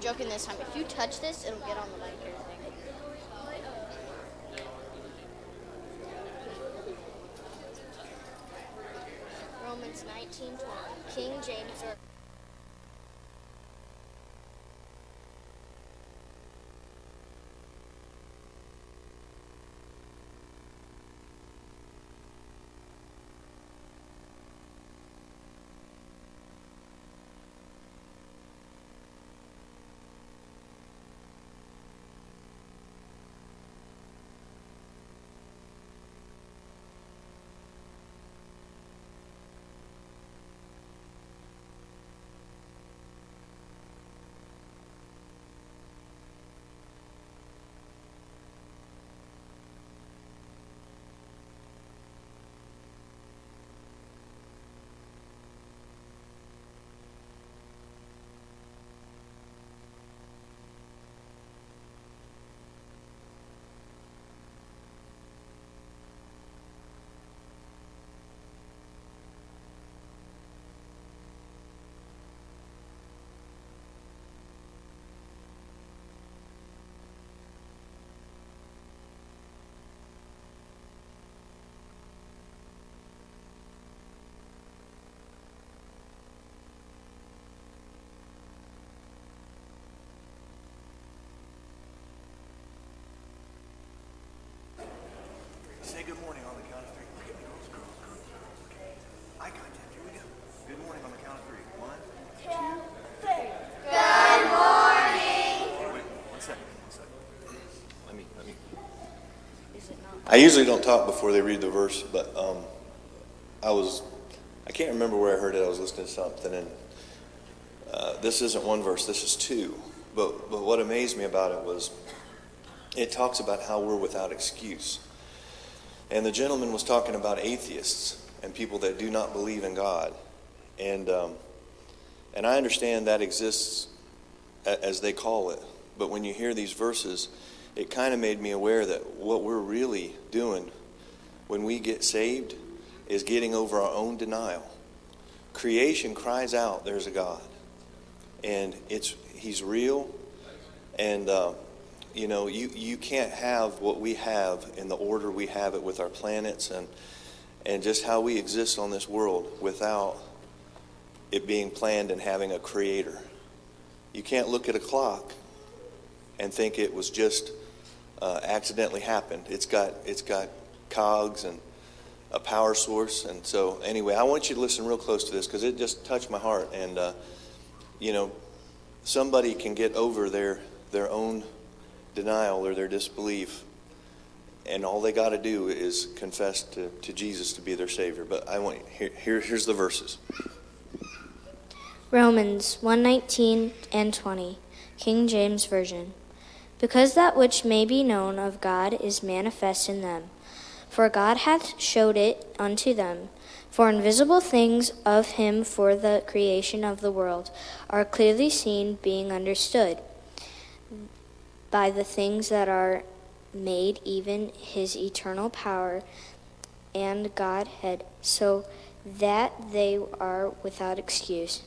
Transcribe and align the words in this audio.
Joking 0.00 0.28
this 0.28 0.46
time. 0.46 0.56
If 0.60 0.76
you 0.76 0.84
touch 0.84 1.20
this, 1.20 1.44
it'll 1.44 1.58
get 1.58 1.76
on 1.76 1.88
the 1.90 1.98
mic. 1.98 2.14
Romans 9.66 10.04
19:20. 10.04 11.14
King 11.14 11.32
James 11.44 11.82
good 96.08 96.22
morning 96.22 96.42
on 96.48 96.56
the 96.56 96.62
count 96.72 96.82
of 96.88 96.94
three. 96.94 97.04
Look 97.18 97.28
at 97.28 97.36
me, 97.36 97.44
girls, 97.44 97.68
girls, 97.68 97.96
girls, 98.00 98.24
girls. 98.32 98.56
Okay. 98.72 98.96
Eye 99.40 99.52
contact. 99.52 99.92
Here 99.92 100.00
we 100.08 100.16
go. 100.16 100.24
Good 100.66 100.80
morning 100.86 101.04
on 101.04 101.10
the 101.12 101.18
count 101.18 101.36
of 101.36 101.44
three. 101.44 101.60
One, 101.76 102.00
two, 102.40 102.80
three. 103.20 103.52
Good 103.84 104.48
morning. 104.48 105.68
Okay, 105.68 105.92
wait, 105.92 106.08
one 106.32 106.40
second. 106.40 106.64
One 106.64 106.88
second. 106.88 107.12
Let 108.06 108.16
me, 108.16 108.24
let 108.38 108.46
me. 108.46 108.54
I 110.26 110.36
usually 110.36 110.64
don't 110.64 110.82
talk 110.82 111.04
before 111.04 111.30
they 111.30 111.42
read 111.42 111.60
the 111.60 111.68
verse, 111.68 112.02
but 112.02 112.34
um, 112.34 112.64
I 113.62 113.70
was, 113.70 114.00
I 114.66 114.72
can't 114.72 114.92
remember 114.92 115.18
where 115.18 115.36
I 115.36 115.38
heard 115.38 115.56
it. 115.56 115.62
I 115.62 115.68
was 115.68 115.78
listening 115.78 116.06
to 116.06 116.12
something, 116.12 116.54
and 116.54 116.70
uh, 117.92 118.16
this 118.22 118.40
isn't 118.40 118.64
one 118.64 118.82
verse. 118.82 119.04
This 119.04 119.22
is 119.22 119.36
two. 119.36 119.78
But 120.16 120.50
but 120.50 120.64
what 120.64 120.80
amazed 120.80 121.18
me 121.18 121.24
about 121.24 121.52
it 121.52 121.66
was, 121.66 121.90
it 122.96 123.12
talks 123.12 123.40
about 123.40 123.60
how 123.60 123.82
we're 123.82 123.94
without 123.94 124.32
excuse. 124.32 125.00
And 126.10 126.24
the 126.24 126.32
gentleman 126.32 126.72
was 126.72 126.82
talking 126.82 127.14
about 127.14 127.38
atheists 127.38 128.24
and 128.42 128.54
people 128.54 128.78
that 128.80 128.98
do 128.98 129.10
not 129.10 129.32
believe 129.32 129.64
in 129.64 129.74
God. 129.74 130.14
And, 130.78 131.08
um, 131.08 131.34
and 132.34 132.46
I 132.46 132.56
understand 132.56 133.06
that 133.06 133.20
exists 133.20 133.88
as 134.64 135.00
they 135.00 135.12
call 135.12 135.50
it. 135.50 135.62
But 135.98 136.10
when 136.10 136.24
you 136.24 136.32
hear 136.32 136.54
these 136.54 136.72
verses, 136.72 137.28
it 137.76 137.90
kind 137.90 138.14
of 138.14 138.20
made 138.20 138.40
me 138.40 138.52
aware 138.52 138.86
that 138.86 139.16
what 139.16 139.42
we're 139.42 139.58
really 139.58 140.14
doing 140.30 140.70
when 141.46 141.64
we 141.64 141.78
get 141.78 142.04
saved 142.04 142.54
is 143.06 143.22
getting 143.22 143.54
over 143.54 143.80
our 143.80 143.92
own 143.92 144.16
denial. 144.16 144.64
Creation 145.52 146.14
cries 146.14 146.54
out, 146.54 146.84
there's 146.84 147.06
a 147.06 147.10
God. 147.10 147.42
And 148.44 148.74
it's, 148.88 149.14
he's 149.34 149.62
real. 149.62 150.08
And 150.98 151.28
uh, 151.28 151.54
you 152.14 152.28
know, 152.28 152.46
you, 152.46 152.70
you 152.74 152.96
can't 152.96 153.32
have 153.32 153.80
what 153.80 154.00
we 154.00 154.14
have 154.14 154.70
in 154.76 154.88
the 154.88 154.96
order 154.96 155.30
we 155.30 155.46
have 155.46 155.74
it 155.74 155.82
with 155.82 156.00
our 156.00 156.08
planets 156.08 156.70
and, 156.70 156.88
and 157.66 157.82
just 157.82 158.04
how 158.04 158.20
we 158.20 158.38
exist 158.38 158.78
on 158.78 158.90
this 158.90 159.08
world 159.08 159.50
without 159.60 160.18
it 161.30 161.46
being 161.46 161.70
planned 161.70 162.10
and 162.10 162.20
having 162.20 162.52
a 162.52 162.58
creator. 162.58 163.20
You 164.12 164.22
can't 164.22 164.48
look 164.48 164.68
at 164.68 164.74
a 164.74 164.80
clock 164.80 165.32
and 166.40 166.52
think 166.52 166.78
it 166.78 166.92
was 166.92 167.10
just 167.10 167.52
uh, 168.22 168.40
accidentally 168.42 169.00
happened. 169.00 169.44
It's 169.48 169.66
got, 169.66 169.94
it's 170.06 170.22
got 170.22 170.48
cogs 170.90 171.44
and 171.44 171.60
a 172.32 172.40
power 172.40 172.74
source. 172.74 173.24
And 173.24 173.44
so, 173.44 173.80
anyway, 173.84 174.14
I 174.14 174.22
want 174.22 174.48
you 174.48 174.54
to 174.54 174.60
listen 174.60 174.86
real 174.86 174.98
close 174.98 175.24
to 175.24 175.32
this 175.32 175.46
because 175.46 175.62
it 175.62 175.78
just 175.78 176.04
touched 176.04 176.30
my 176.30 176.38
heart. 176.38 176.70
And, 176.72 176.98
uh, 176.98 177.12
you 177.98 178.12
know, 178.12 178.32
somebody 179.04 179.54
can 179.54 179.74
get 179.74 179.94
over 179.94 180.30
their, 180.30 180.60
their 180.90 181.10
own 181.10 181.44
denial 182.18 182.66
or 182.66 182.74
their 182.74 182.88
disbelief. 182.88 183.62
And 184.66 184.84
all 184.84 185.00
they 185.00 185.12
got 185.12 185.30
to 185.30 185.38
do 185.38 185.68
is 185.68 186.08
confess 186.16 186.62
to, 186.74 186.90
to 187.02 187.12
Jesus 187.12 187.52
to 187.54 187.60
be 187.60 187.74
their 187.74 187.88
Savior. 187.88 188.24
But 188.24 188.48
I 188.48 188.58
want 188.58 188.78
here, 188.88 189.10
here 189.16 189.40
here's 189.40 189.66
the 189.66 189.72
verses. 189.72 190.18
Romans 192.10 192.78
119 192.80 193.72
and 193.92 194.12
20, 194.12 194.58
King 194.96 195.28
James 195.28 195.66
Version. 195.66 196.12
Because 196.80 197.14
that 197.14 197.36
which 197.36 197.64
may 197.64 197.84
be 197.84 198.02
known 198.02 198.38
of 198.38 198.60
God 198.60 198.94
is 199.00 199.22
manifest 199.22 199.88
in 199.88 200.00
them, 200.00 200.24
for 200.88 201.08
God 201.08 201.38
hath 201.38 201.80
showed 201.80 202.16
it 202.16 202.54
unto 202.58 202.94
them. 202.94 203.28
For 203.70 203.88
invisible 203.88 204.40
things 204.40 204.92
of 205.04 205.32
him 205.32 205.62
for 205.62 205.94
the 205.94 206.22
creation 206.26 206.82
of 206.84 207.00
the 207.00 207.12
world 207.12 207.50
are 207.88 208.04
clearly 208.04 208.50
seen, 208.50 208.98
being 209.02 209.30
understood 209.30 209.98
by 211.70 211.90
the 211.90 212.04
things 212.04 212.48
that 212.48 212.68
are 212.68 213.02
made, 213.52 214.00
even 214.04 214.52
his 214.58 214.96
eternal 214.96 215.50
power 215.50 216.02
and 216.94 217.34
Godhead, 217.34 218.04
so 218.20 218.64
that 219.04 219.52
they 219.72 219.98
are 220.18 220.50
without 220.62 220.98
excuse. 220.98 221.62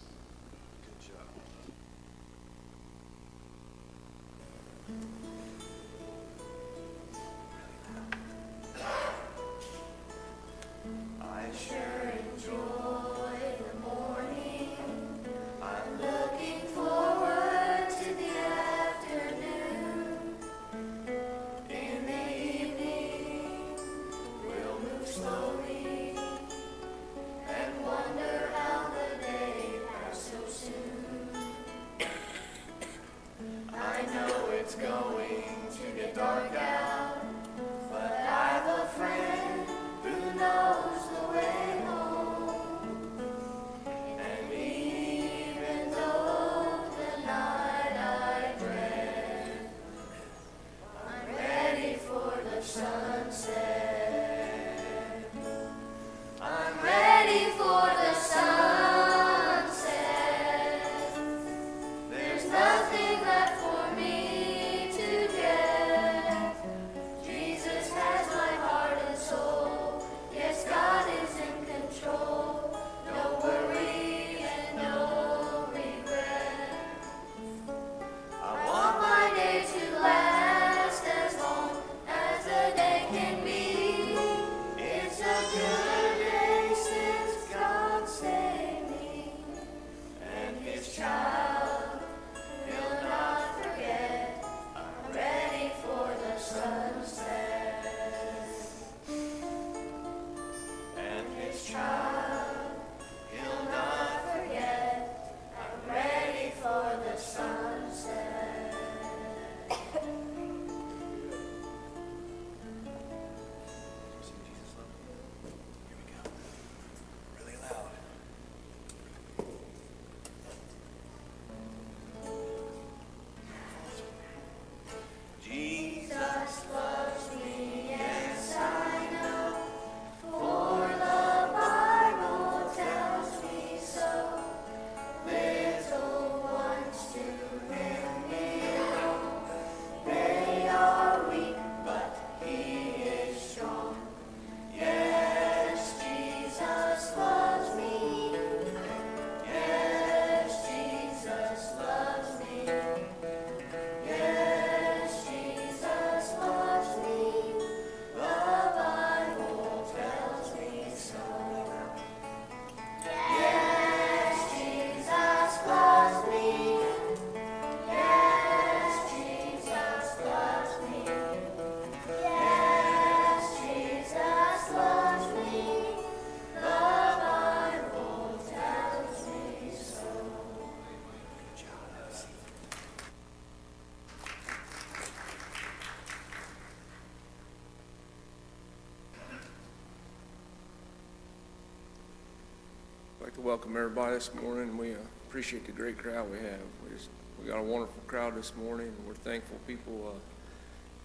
Welcome 193.51 193.75
everybody 193.75 194.13
this 194.15 194.33
morning. 194.35 194.77
We 194.77 194.93
uh, 194.93 194.97
appreciate 195.27 195.65
the 195.65 195.73
great 195.73 195.97
crowd 195.97 196.31
we 196.31 196.37
have. 196.37 196.61
We, 196.85 196.95
just, 196.95 197.09
we 197.37 197.49
got 197.49 197.59
a 197.59 197.61
wonderful 197.61 198.01
crowd 198.07 198.33
this 198.37 198.55
morning. 198.55 198.93
We're 199.05 199.13
thankful 199.13 199.57
people 199.67 200.13
uh, 200.15 200.19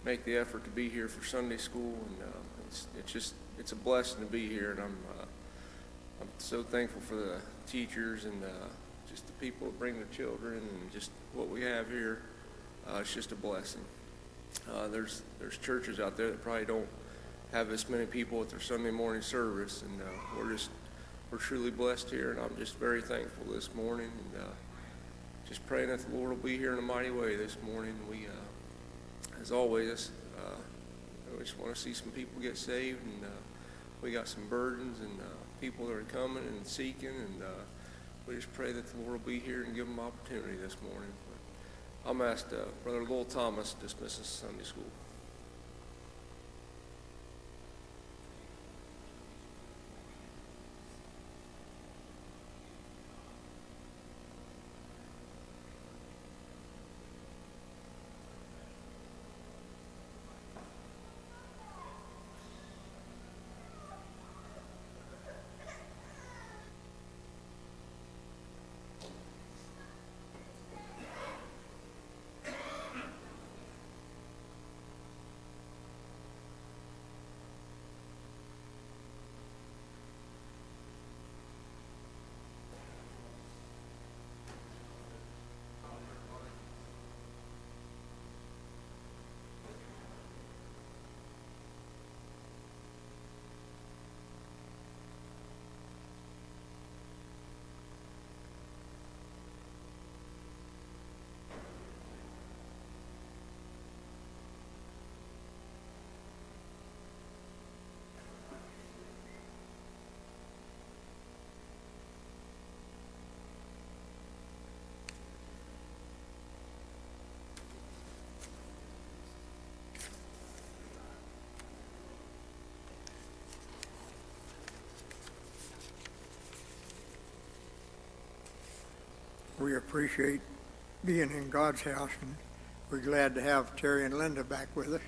make 0.04 0.24
the 0.24 0.36
effort 0.36 0.62
to 0.62 0.70
be 0.70 0.88
here 0.88 1.08
for 1.08 1.26
Sunday 1.26 1.56
school, 1.56 1.98
and 2.06 2.22
uh, 2.22 2.36
it's, 2.68 2.86
it's 2.96 3.12
just 3.12 3.34
it's 3.58 3.72
a 3.72 3.74
blessing 3.74 4.20
to 4.20 4.30
be 4.30 4.48
here. 4.48 4.70
And 4.70 4.78
I'm 4.78 4.96
uh, 5.18 5.24
I'm 6.20 6.28
so 6.38 6.62
thankful 6.62 7.00
for 7.00 7.16
the 7.16 7.40
teachers 7.66 8.26
and 8.26 8.44
uh, 8.44 8.68
just 9.10 9.26
the 9.26 9.32
people 9.32 9.66
that 9.66 9.76
bring 9.80 9.96
their 9.96 10.06
children 10.12 10.58
and 10.58 10.92
just 10.92 11.10
what 11.34 11.48
we 11.48 11.62
have 11.62 11.90
here. 11.90 12.22
Uh, 12.88 12.98
it's 13.00 13.12
just 13.12 13.32
a 13.32 13.34
blessing. 13.34 13.82
There's 14.92 15.22
there's 15.40 15.58
churches 15.58 15.98
out 15.98 16.16
there 16.16 16.30
that 16.30 16.44
probably 16.44 16.64
don't 16.64 16.88
have 17.50 17.72
as 17.72 17.88
many 17.88 18.06
people 18.06 18.40
at 18.40 18.50
their 18.50 18.60
Sunday 18.60 18.92
morning 18.92 19.22
service, 19.22 19.82
and 19.82 20.00
we're 20.38 20.52
just 20.52 20.70
we're 21.30 21.38
truly 21.38 21.70
blessed 21.70 22.10
here, 22.10 22.30
and 22.30 22.40
I'm 22.40 22.56
just 22.56 22.76
very 22.76 23.02
thankful 23.02 23.52
this 23.52 23.74
morning, 23.74 24.10
and 24.34 24.42
uh, 24.42 24.48
just 25.48 25.66
praying 25.66 25.88
that 25.88 25.98
the 26.00 26.16
Lord 26.16 26.30
will 26.30 26.36
be 26.36 26.56
here 26.56 26.72
in 26.72 26.78
a 26.78 26.82
mighty 26.82 27.10
way 27.10 27.36
this 27.36 27.56
morning. 27.64 27.94
We, 28.08 28.26
uh, 28.26 29.40
as 29.40 29.50
always, 29.50 30.10
uh, 30.38 30.56
we 31.32 31.44
just 31.44 31.58
want 31.58 31.74
to 31.74 31.80
see 31.80 31.94
some 31.94 32.10
people 32.10 32.40
get 32.40 32.56
saved, 32.56 33.04
and 33.04 33.24
uh, 33.24 33.28
we 34.02 34.12
got 34.12 34.28
some 34.28 34.46
burdens 34.48 35.00
and 35.00 35.20
uh, 35.20 35.24
people 35.60 35.86
that 35.86 35.94
are 35.94 36.02
coming 36.02 36.44
and 36.44 36.66
seeking, 36.66 37.08
and 37.08 37.42
we 38.28 38.36
just 38.36 38.52
pray 38.54 38.72
that 38.72 38.86
the 38.86 38.96
Lord 38.98 39.12
will 39.12 39.32
be 39.32 39.40
here 39.40 39.62
and 39.64 39.74
give 39.74 39.86
them 39.86 39.98
opportunity 39.98 40.56
this 40.56 40.76
morning. 40.82 41.10
But 42.04 42.10
I'm 42.10 42.20
asked 42.22 42.50
Brother 42.84 43.02
Lowell 43.02 43.24
Thomas 43.24 43.74
to 43.74 43.80
dismiss 43.80 44.20
us 44.20 44.26
Sunday 44.26 44.64
school. 44.64 44.84
We 129.58 129.76
appreciate 129.76 130.40
being 131.04 131.30
in 131.30 131.48
God's 131.48 131.80
house, 131.82 132.10
and 132.20 132.34
we're 132.90 132.98
glad 132.98 133.34
to 133.36 133.40
have 133.40 133.74
Terry 133.76 134.04
and 134.04 134.14
Linda 134.14 134.44
back 134.44 134.68
with 134.74 134.92
us. 134.92 135.00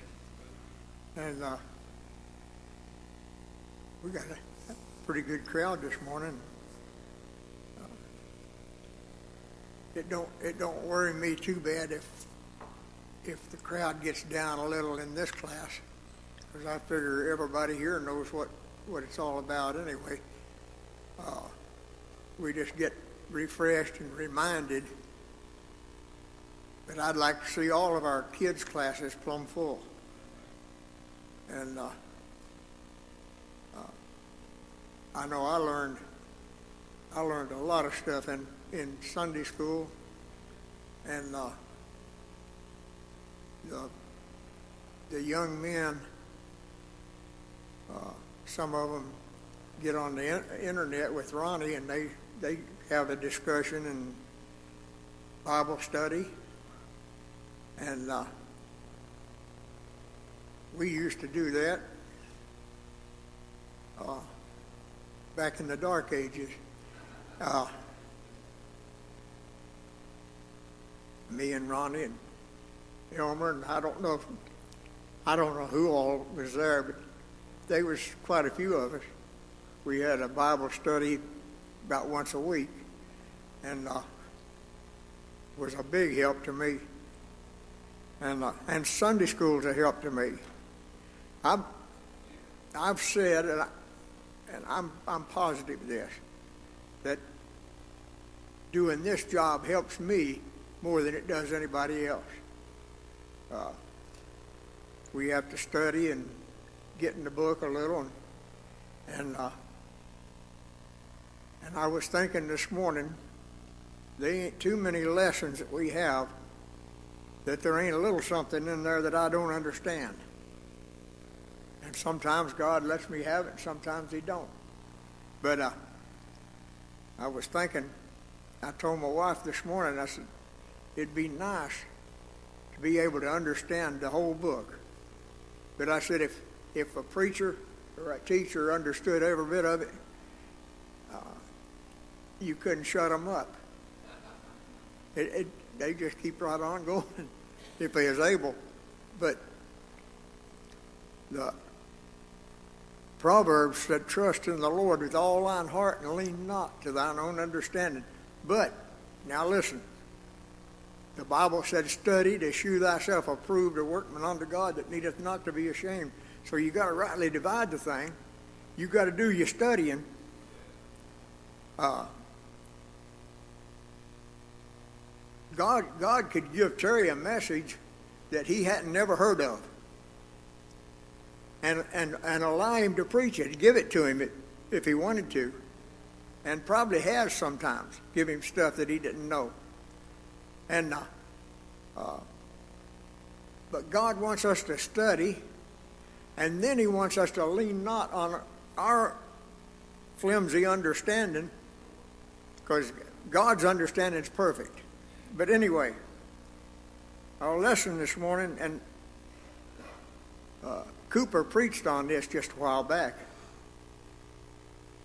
And 1.15 1.43
uh, 1.43 1.57
we 4.03 4.09
got 4.09 4.23
a 4.23 4.73
pretty 5.05 5.21
good 5.21 5.45
crowd 5.45 5.81
this 5.81 5.93
morning. 6.03 6.39
Uh, 7.79 7.85
it 9.95 10.09
don't 10.09 10.29
it 10.41 10.57
don't 10.57 10.81
worry 10.83 11.13
me 11.13 11.35
too 11.35 11.59
bad 11.59 11.91
if 11.91 12.07
if 13.25 13.49
the 13.51 13.57
crowd 13.57 14.01
gets 14.01 14.23
down 14.23 14.57
a 14.59 14.65
little 14.65 14.97
in 14.99 15.13
this 15.13 15.29
class, 15.29 15.79
because 16.51 16.65
I 16.65 16.79
figure 16.79 17.31
everybody 17.31 17.75
here 17.75 17.99
knows 17.99 18.33
what 18.33 18.47
what 18.87 19.03
it's 19.03 19.19
all 19.19 19.39
about 19.39 19.75
anyway. 19.75 20.19
Uh, 21.19 21.41
we 22.39 22.53
just 22.53 22.75
get 22.77 22.93
refreshed 23.29 23.99
and 23.99 24.11
reminded 24.15 24.83
that 26.87 26.99
I'd 26.99 27.15
like 27.15 27.43
to 27.43 27.49
see 27.51 27.71
all 27.71 27.95
of 27.95 28.03
our 28.03 28.23
kids' 28.33 28.63
classes 28.63 29.15
plumb 29.15 29.45
full. 29.45 29.79
And 31.49 31.77
uh, 31.77 31.89
uh, 33.77 33.81
I 35.15 35.27
know 35.27 35.45
I 35.45 35.57
learned 35.57 35.97
I 37.15 37.21
learned 37.21 37.51
a 37.51 37.57
lot 37.57 37.85
of 37.85 37.95
stuff 37.95 38.29
in, 38.29 38.45
in 38.71 38.95
Sunday 39.01 39.43
school, 39.43 39.89
and 41.07 41.35
uh, 41.35 41.49
the 43.67 43.89
the 45.09 45.21
young 45.21 45.59
men, 45.59 45.99
uh, 47.91 48.11
some 48.45 48.75
of 48.75 48.91
them 48.91 49.11
get 49.81 49.95
on 49.95 50.15
the 50.15 50.43
internet 50.61 51.11
with 51.11 51.33
Ronnie, 51.33 51.73
and 51.73 51.89
they 51.89 52.09
they 52.41 52.59
have 52.89 53.09
a 53.09 53.15
discussion 53.15 53.85
and 53.85 54.15
Bible 55.43 55.79
study. 55.79 56.25
And 57.79 58.09
uh, 58.09 58.25
we 60.77 60.89
used 60.89 61.19
to 61.21 61.27
do 61.27 61.51
that 61.51 61.79
uh, 63.99 64.19
back 65.35 65.59
in 65.59 65.67
the 65.67 65.77
dark 65.77 66.13
ages. 66.13 66.49
Uh, 67.39 67.67
me 71.29 71.53
and 71.53 71.69
Ronnie 71.69 72.03
and 72.03 72.15
Elmer, 73.15 73.51
and 73.51 73.65
I 73.65 73.79
don't 73.79 74.01
know 74.01 74.15
if, 74.15 74.25
I 75.25 75.35
don't 75.35 75.55
know 75.55 75.65
who 75.65 75.89
all 75.89 76.25
was 76.35 76.53
there, 76.53 76.83
but 76.83 76.95
there 77.67 77.85
was 77.85 77.99
quite 78.23 78.45
a 78.45 78.49
few 78.49 78.75
of 78.75 78.93
us. 78.93 79.01
We 79.85 79.99
had 79.99 80.21
a 80.21 80.27
Bible 80.27 80.69
study 80.69 81.19
about 81.89 82.07
once 82.07 82.35
a 82.35 82.39
week, 82.39 82.69
and 83.63 83.87
uh, 83.87 83.99
was 85.57 85.73
a 85.73 85.81
big 85.81 86.15
help 86.15 86.43
to 86.43 86.53
me. 86.53 86.77
And 88.21 88.43
uh, 88.43 88.51
and 88.67 88.85
Sunday 88.85 89.25
school's 89.25 89.65
a 89.65 89.73
help 89.73 89.99
to 90.03 90.11
me. 90.11 90.33
I've 91.43 91.63
I've 92.75 93.01
said, 93.01 93.45
and, 93.45 93.61
I, 93.61 93.67
and 94.53 94.63
I'm 94.67 94.91
I'm 95.07 95.23
positive 95.23 95.79
this, 95.87 96.11
that 97.01 97.17
doing 98.71 99.01
this 99.01 99.23
job 99.23 99.65
helps 99.65 99.99
me 99.99 100.41
more 100.83 101.01
than 101.01 101.15
it 101.15 101.27
does 101.27 101.51
anybody 101.51 102.05
else. 102.05 102.21
Uh, 103.51 103.71
we 105.11 105.29
have 105.29 105.49
to 105.49 105.57
study 105.57 106.11
and 106.11 106.29
get 106.99 107.15
in 107.15 107.23
the 107.23 107.31
book 107.31 107.63
a 107.63 107.67
little, 107.67 108.01
and, 108.01 108.11
and 109.07 109.35
uh, 109.37 109.49
and 111.69 111.77
I 111.77 111.87
was 111.87 112.07
thinking 112.07 112.47
this 112.47 112.71
morning, 112.71 113.13
there 114.17 114.33
ain't 114.33 114.59
too 114.59 114.75
many 114.75 115.03
lessons 115.03 115.59
that 115.59 115.71
we 115.71 115.89
have 115.91 116.27
that 117.45 117.61
there 117.61 117.79
ain't 117.79 117.95
a 117.95 117.97
little 117.97 118.21
something 118.21 118.67
in 118.67 118.83
there 118.83 119.01
that 119.01 119.15
I 119.15 119.29
don't 119.29 119.51
understand. 119.51 120.15
And 121.83 121.95
sometimes 121.95 122.53
God 122.53 122.83
lets 122.83 123.09
me 123.09 123.23
have 123.23 123.45
it, 123.45 123.51
and 123.51 123.59
sometimes 123.59 124.11
He 124.11 124.21
don't. 124.21 124.49
But 125.41 125.59
uh, 125.59 125.71
I 127.17 127.27
was 127.27 127.45
thinking, 127.45 127.89
I 128.61 128.71
told 128.71 128.99
my 128.99 129.07
wife 129.07 129.43
this 129.43 129.63
morning, 129.63 129.99
I 129.99 130.05
said, 130.05 130.25
it'd 130.95 131.15
be 131.15 131.27
nice 131.27 131.83
to 132.73 132.79
be 132.79 132.97
able 132.99 133.21
to 133.21 133.29
understand 133.29 134.01
the 134.01 134.09
whole 134.09 134.33
book. 134.33 134.77
But 135.77 135.87
I 135.87 135.99
said, 135.99 136.21
if, 136.21 136.41
if 136.75 136.97
a 136.97 137.03
preacher 137.03 137.55
or 137.97 138.13
a 138.13 138.19
teacher 138.19 138.73
understood 138.73 139.23
every 139.23 139.45
bit 139.45 139.65
of 139.65 139.81
it, 139.81 139.89
you 142.39 142.55
couldn't 142.55 142.83
shut 142.83 143.09
them 143.09 143.27
up. 143.27 143.53
It, 145.15 145.31
it, 145.33 145.47
they 145.77 145.93
just 145.93 146.21
keep 146.21 146.41
right 146.41 146.59
on 146.59 146.85
going 146.85 147.03
if 147.79 147.93
they 147.93 148.05
is 148.05 148.19
able. 148.19 148.55
But 149.19 149.37
the 151.31 151.53
Proverbs 153.19 153.79
said, 153.79 154.07
Trust 154.07 154.47
in 154.47 154.59
the 154.59 154.69
Lord 154.69 155.01
with 155.01 155.15
all 155.15 155.45
thine 155.45 155.67
heart 155.67 156.01
and 156.01 156.13
lean 156.13 156.47
not 156.47 156.81
to 156.83 156.91
thine 156.91 157.19
own 157.19 157.39
understanding. 157.39 158.03
But, 158.47 158.73
now 159.27 159.45
listen, 159.45 159.81
the 161.17 161.25
Bible 161.25 161.63
said, 161.63 161.89
Study 161.89 162.39
to 162.39 162.51
shew 162.51 162.79
thyself 162.79 163.27
approved 163.27 163.77
a 163.77 163.83
workman 163.83 164.23
unto 164.23 164.45
God 164.45 164.75
that 164.75 164.89
needeth 164.89 165.19
not 165.19 165.43
to 165.45 165.51
be 165.51 165.67
ashamed. 165.67 166.11
So 166.45 166.55
you 166.55 166.71
got 166.71 166.85
to 166.85 166.93
rightly 166.93 167.29
divide 167.29 167.71
the 167.71 167.77
thing. 167.77 168.11
You 168.77 168.87
got 168.87 169.05
to 169.05 169.11
do 169.11 169.29
your 169.29 169.47
studying. 169.47 170.03
Uh, 171.77 172.05
God, 175.59 175.83
God 175.99 176.31
could 176.31 176.53
give 176.53 176.77
Terry 176.77 177.09
a 177.09 177.15
message 177.17 177.75
that 178.31 178.47
he 178.47 178.63
hadn't 178.63 178.93
never 178.93 179.17
heard 179.17 179.41
of 179.41 179.61
and, 181.61 181.83
and, 181.91 182.15
and 182.23 182.45
allow 182.45 182.75
him 182.75 182.95
to 182.95 183.03
preach 183.03 183.39
it, 183.39 183.59
give 183.59 183.75
it 183.75 183.91
to 183.91 184.05
him 184.05 184.29
if 184.71 184.85
he 184.85 184.93
wanted 184.93 185.29
to, 185.31 185.51
and 186.45 186.65
probably 186.65 187.01
has 187.01 187.33
sometimes, 187.33 187.99
give 188.15 188.29
him 188.29 188.41
stuff 188.41 188.77
that 188.77 188.87
he 188.87 188.99
didn't 188.99 189.27
know. 189.27 189.51
And 190.69 190.93
uh, 190.93 191.01
uh, 191.97 192.19
but 193.69 193.89
God 193.89 194.21
wants 194.21 194.45
us 194.45 194.63
to 194.63 194.77
study, 194.77 195.35
and 196.37 196.63
then 196.63 196.79
He 196.79 196.87
wants 196.87 197.17
us 197.17 197.31
to 197.31 197.45
lean 197.45 197.83
not 197.83 198.13
on 198.13 198.39
our 198.77 199.13
flimsy 200.15 200.65
understanding, 200.65 201.49
because 202.55 202.93
God's 203.29 203.65
understanding 203.65 204.21
is 204.21 204.29
perfect. 204.29 204.79
But 205.35 205.49
anyway, 205.49 205.93
our 207.39 207.57
lesson 207.59 207.97
this 207.97 208.17
morning, 208.17 208.57
and 208.59 208.81
uh, 210.63 210.83
Cooper 211.09 211.43
preached 211.43 211.87
on 211.87 212.07
this 212.07 212.27
just 212.27 212.51
a 212.51 212.55
while 212.55 212.83
back, 212.83 213.17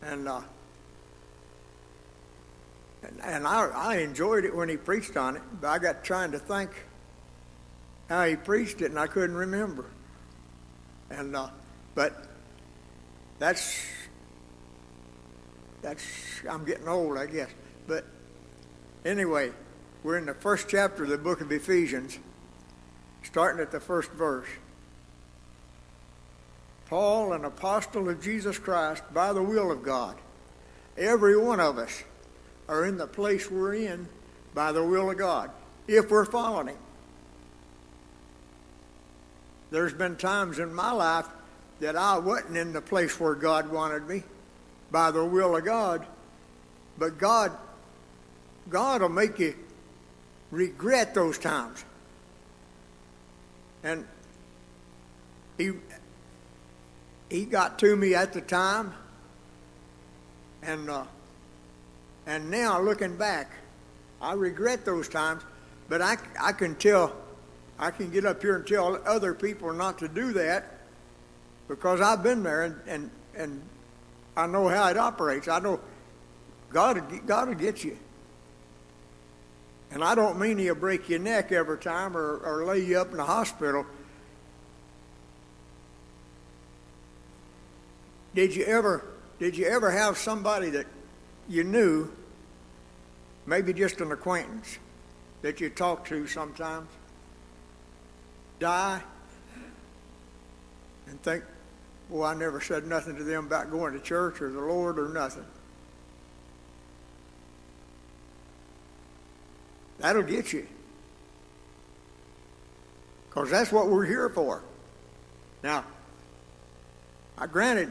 and 0.03 0.29
uh, 0.29 0.41
and, 3.03 3.21
and 3.23 3.47
I, 3.47 3.67
I 3.67 3.97
enjoyed 3.99 4.45
it 4.45 4.55
when 4.55 4.69
he 4.69 4.77
preached 4.77 5.17
on 5.17 5.37
it, 5.37 5.43
but 5.61 5.69
I 5.69 5.79
got 5.79 6.05
trying 6.05 6.33
to 6.33 6.39
think 6.39 6.71
how 8.09 8.25
he 8.25 8.37
preached 8.37 8.81
it, 8.81 8.87
and 8.87 8.99
I 8.99 9.07
couldn't 9.07 9.37
remember. 9.37 9.87
And 11.11 11.37
uh, 11.37 11.49
but 11.95 12.27
that's 13.39 13.87
that's 15.83 16.05
I'm 16.49 16.65
getting 16.65 16.89
old, 16.89 17.19
I 17.19 17.27
guess. 17.27 17.51
But 17.87 18.05
anyway, 19.05 19.53
we're 20.05 20.19
in 20.19 20.27
the 20.27 20.35
first 20.35 20.69
chapter 20.69 21.05
of 21.05 21.09
the 21.09 21.17
book 21.17 21.41
of 21.41 21.51
Ephesians, 21.51 22.19
starting 23.23 23.61
at 23.61 23.73
the 23.73 23.81
first 23.81 24.11
verse. 24.13 24.47
Paul, 26.91 27.33
an 27.33 27.47
apostle 27.47 28.11
of 28.11 28.23
Jesus 28.23 28.59
Christ, 28.59 29.03
by 29.15 29.33
the 29.33 29.43
will 29.43 29.73
of 29.73 29.83
God. 29.83 30.17
Every 30.99 31.37
one 31.39 31.59
of 31.59 31.79
us 31.79 32.05
are 32.69 32.85
in 32.85 32.99
the 32.99 33.07
place 33.07 33.51
we're 33.51 33.75
in 33.75 34.07
by 34.55 34.73
the 34.73 34.85
will 34.85 35.11
of 35.11 35.17
God, 35.17 35.51
if 35.89 36.11
we're 36.11 36.27
following 36.27 36.69
Him. 36.69 36.77
There's 39.71 39.95
been 39.95 40.17
times 40.17 40.59
in 40.59 40.73
my 40.73 40.93
life 40.93 41.27
that 41.81 41.97
I 41.97 42.19
wasn't 42.19 42.59
in 42.59 42.75
the 42.75 42.83
place 42.83 43.19
where 43.19 43.35
God 43.35 43.73
wanted 43.73 44.07
me 44.07 44.23
by 44.93 45.11
the 45.11 45.25
will 45.25 45.57
of 45.57 45.65
God, 45.65 46.07
but 46.99 47.19
God, 47.19 47.53
God 48.69 49.01
will 49.01 49.09
make 49.09 49.39
you 49.39 49.55
regret 50.55 51.15
those 51.15 51.39
times. 51.39 51.85
And 53.83 54.07
He, 55.59 55.73
he 57.29 57.45
got 57.45 57.79
to 57.81 57.97
me 57.97 58.15
at 58.15 58.33
the 58.33 58.41
time, 58.41 58.95
and 60.63 60.89
uh, 60.89 61.05
and 62.27 62.51
now 62.51 62.81
looking 62.81 63.17
back, 63.17 63.51
I 64.21 64.33
regret 64.33 64.85
those 64.85 65.09
times, 65.09 65.43
but 65.89 66.01
I, 66.01 66.17
I 66.41 66.53
can 66.53 66.75
tell, 66.77 67.15
I 67.79 67.91
can 67.91 68.11
get 68.11 68.25
up 68.25 68.41
here 68.41 68.57
and 68.57 68.67
tell 68.67 68.99
other 69.05 69.35
people 69.35 69.73
not 69.73 69.99
to 69.99 70.09
do 70.09 70.33
that 70.33 70.65
because 71.69 72.01
I've 72.01 72.23
been 72.23 72.43
there 72.43 72.63
and, 72.63 72.81
and, 72.87 73.11
and 73.37 73.63
I 74.37 74.47
know 74.47 74.69
how 74.69 74.89
it 74.89 74.97
operates. 74.97 75.49
I 75.49 75.59
know 75.59 75.81
God, 76.73 77.03
God 77.27 77.49
will 77.49 77.55
get 77.55 77.85
you. 77.85 77.99
And 79.91 80.03
I 80.03 80.15
don't 80.15 80.39
mean 80.39 80.59
he'll 80.59 80.75
break 80.75 81.09
your 81.09 81.21
neck 81.21 81.53
every 81.53 81.79
time 81.79 82.17
or, 82.17 82.39
or 82.39 82.65
lay 82.65 82.81
you 82.81 82.99
up 82.99 83.11
in 83.11 83.17
the 83.17 83.25
hospital. 83.25 83.87
Did 88.35 88.57
you 88.57 88.65
ever 88.65 89.05
did 89.39 89.57
you 89.57 89.67
ever 89.67 89.91
have 89.91 90.17
somebody 90.17 90.71
that 90.71 90.87
you 91.49 91.65
knew, 91.65 92.11
maybe 93.47 93.73
just 93.73 94.01
an 94.01 94.13
acquaintance 94.13 94.79
that 95.43 95.61
you 95.61 95.71
talked 95.71 96.09
to 96.09 96.27
sometimes, 96.27 96.89
die 98.59 99.03
and 101.07 101.23
think, 101.23 101.45
well, 102.09 102.25
I 102.25 102.35
never 102.35 102.61
said 102.61 102.87
nothing 102.87 103.17
to 103.17 103.25
them 103.25 103.47
about 103.47 103.71
going 103.71 103.93
to 103.95 104.01
church 104.01 104.41
or 104.41 104.51
the 104.51 104.61
Lord 104.61 104.99
or 104.99 105.09
nothing. 105.09 105.45
That'll 109.99 110.23
get 110.23 110.53
you. 110.53 110.67
Because 113.29 113.51
that's 113.51 113.73
what 113.73 113.89
we're 113.89 114.05
here 114.05 114.29
for. 114.29 114.63
Now, 115.63 115.85
I 117.37 117.47
granted, 117.47 117.91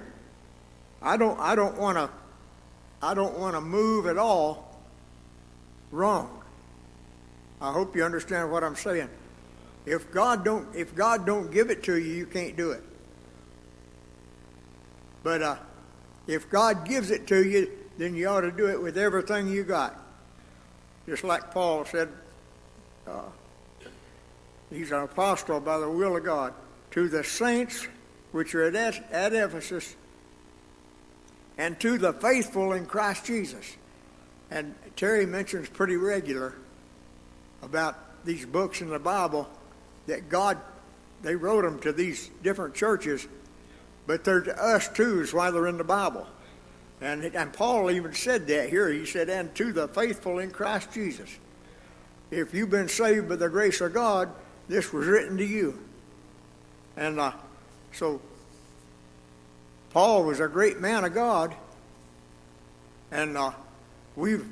I 1.02 1.18
don't 1.18 1.40
I 1.40 1.56
don't 1.56 1.78
want 1.78 1.98
to 1.98 2.10
I 3.02 3.14
don't 3.14 3.38
want 3.38 3.56
to 3.56 3.62
move 3.62 4.08
at 4.08 4.18
all 4.18 4.80
wrong. 5.92 6.42
I 7.60 7.72
hope 7.72 7.96
you 7.96 8.04
understand 8.04 8.52
what 8.52 8.64
I'm 8.64 8.76
saying. 8.76 9.10
If 9.86 10.12
God 10.12 10.46
don't 10.46 10.74
if 10.76 10.96
God 10.96 11.26
don't 11.26 11.52
give 11.52 11.70
it 11.70 11.84
to 11.84 11.98
you, 11.98 12.14
you 12.14 12.26
can't 12.26 12.56
do 12.56 12.72
it. 12.72 12.84
But 15.24 15.42
uh, 15.42 15.56
if 16.28 16.50
God 16.50 16.86
gives 16.86 17.12
it 17.12 17.28
to 17.28 17.44
you, 17.44 17.70
then 17.98 18.16
you 18.16 18.28
ought 18.28 18.42
to 18.42 18.52
do 18.52 18.68
it 18.70 18.82
with 18.82 18.98
everything 18.98 19.48
you 19.48 19.64
got. 19.64 20.00
Just 21.06 21.24
like 21.24 21.52
Paul 21.52 21.86
said, 21.86 22.10
uh, 23.08 23.24
he's 24.70 24.92
an 24.92 25.04
apostle 25.04 25.60
by 25.60 25.78
the 25.78 25.90
will 25.90 26.16
of 26.16 26.24
God 26.24 26.54
to 26.92 27.10
the 27.10 27.24
saints 27.24 27.88
which 28.32 28.56
are 28.56 28.64
at, 28.64 29.12
at 29.12 29.34
Ephesus 29.34 29.96
and 31.58 31.80
to 31.80 31.98
the 31.98 32.14
faithful 32.14 32.74
in 32.74 32.86
Christ 32.86 33.26
Jesus. 33.26 33.78
And 34.50 34.76
Terry 34.96 35.26
mentions 35.26 35.70
pretty 35.70 35.98
regular 35.98 36.56
about 37.62 38.26
these 38.26 38.46
books 38.46 38.82
in 38.82 38.90
the 38.90 39.00
Bible 39.00 39.50
that 40.08 40.30
God, 40.30 40.58
they 41.22 41.36
wrote 41.36 41.64
them 41.64 41.80
to 41.80 41.92
these 41.92 42.30
different 42.42 42.76
churches, 42.76 43.28
but 44.08 44.24
they're 44.24 44.42
to 44.42 44.64
us 44.64 44.88
too, 44.90 45.22
is 45.22 45.34
why 45.34 45.52
they're 45.52 45.68
in 45.68 45.78
the 45.78 45.84
Bible. 45.84 46.28
And, 47.04 47.26
and 47.26 47.52
Paul 47.52 47.92
even 47.92 48.14
said 48.14 48.48
that 48.48 48.70
here. 48.70 48.90
He 48.90 49.06
said, 49.06 49.30
and 49.30 49.54
to 49.56 49.74
the 49.74 49.90
faithful 49.90 50.40
in 50.40 50.52
Christ 50.52 50.94
Jesus. 50.94 51.30
If 52.32 52.54
you've 52.54 52.70
been 52.70 52.88
saved 52.88 53.28
by 53.28 53.36
the 53.36 53.50
grace 53.50 53.82
of 53.82 53.94
God, 53.94 54.32
this 54.70 54.94
was 54.94 55.06
written 55.06 55.38
to 55.38 55.46
you. 55.46 55.78
And 56.96 57.20
uh, 57.20 57.34
so 57.92 58.22
Paul 59.90 60.24
was 60.24 60.40
a 60.40 60.48
great 60.48 60.80
man 60.80 61.04
of 61.04 61.14
God, 61.14 61.54
and 63.12 63.38
uh, 63.38 63.52
we've 64.16 64.46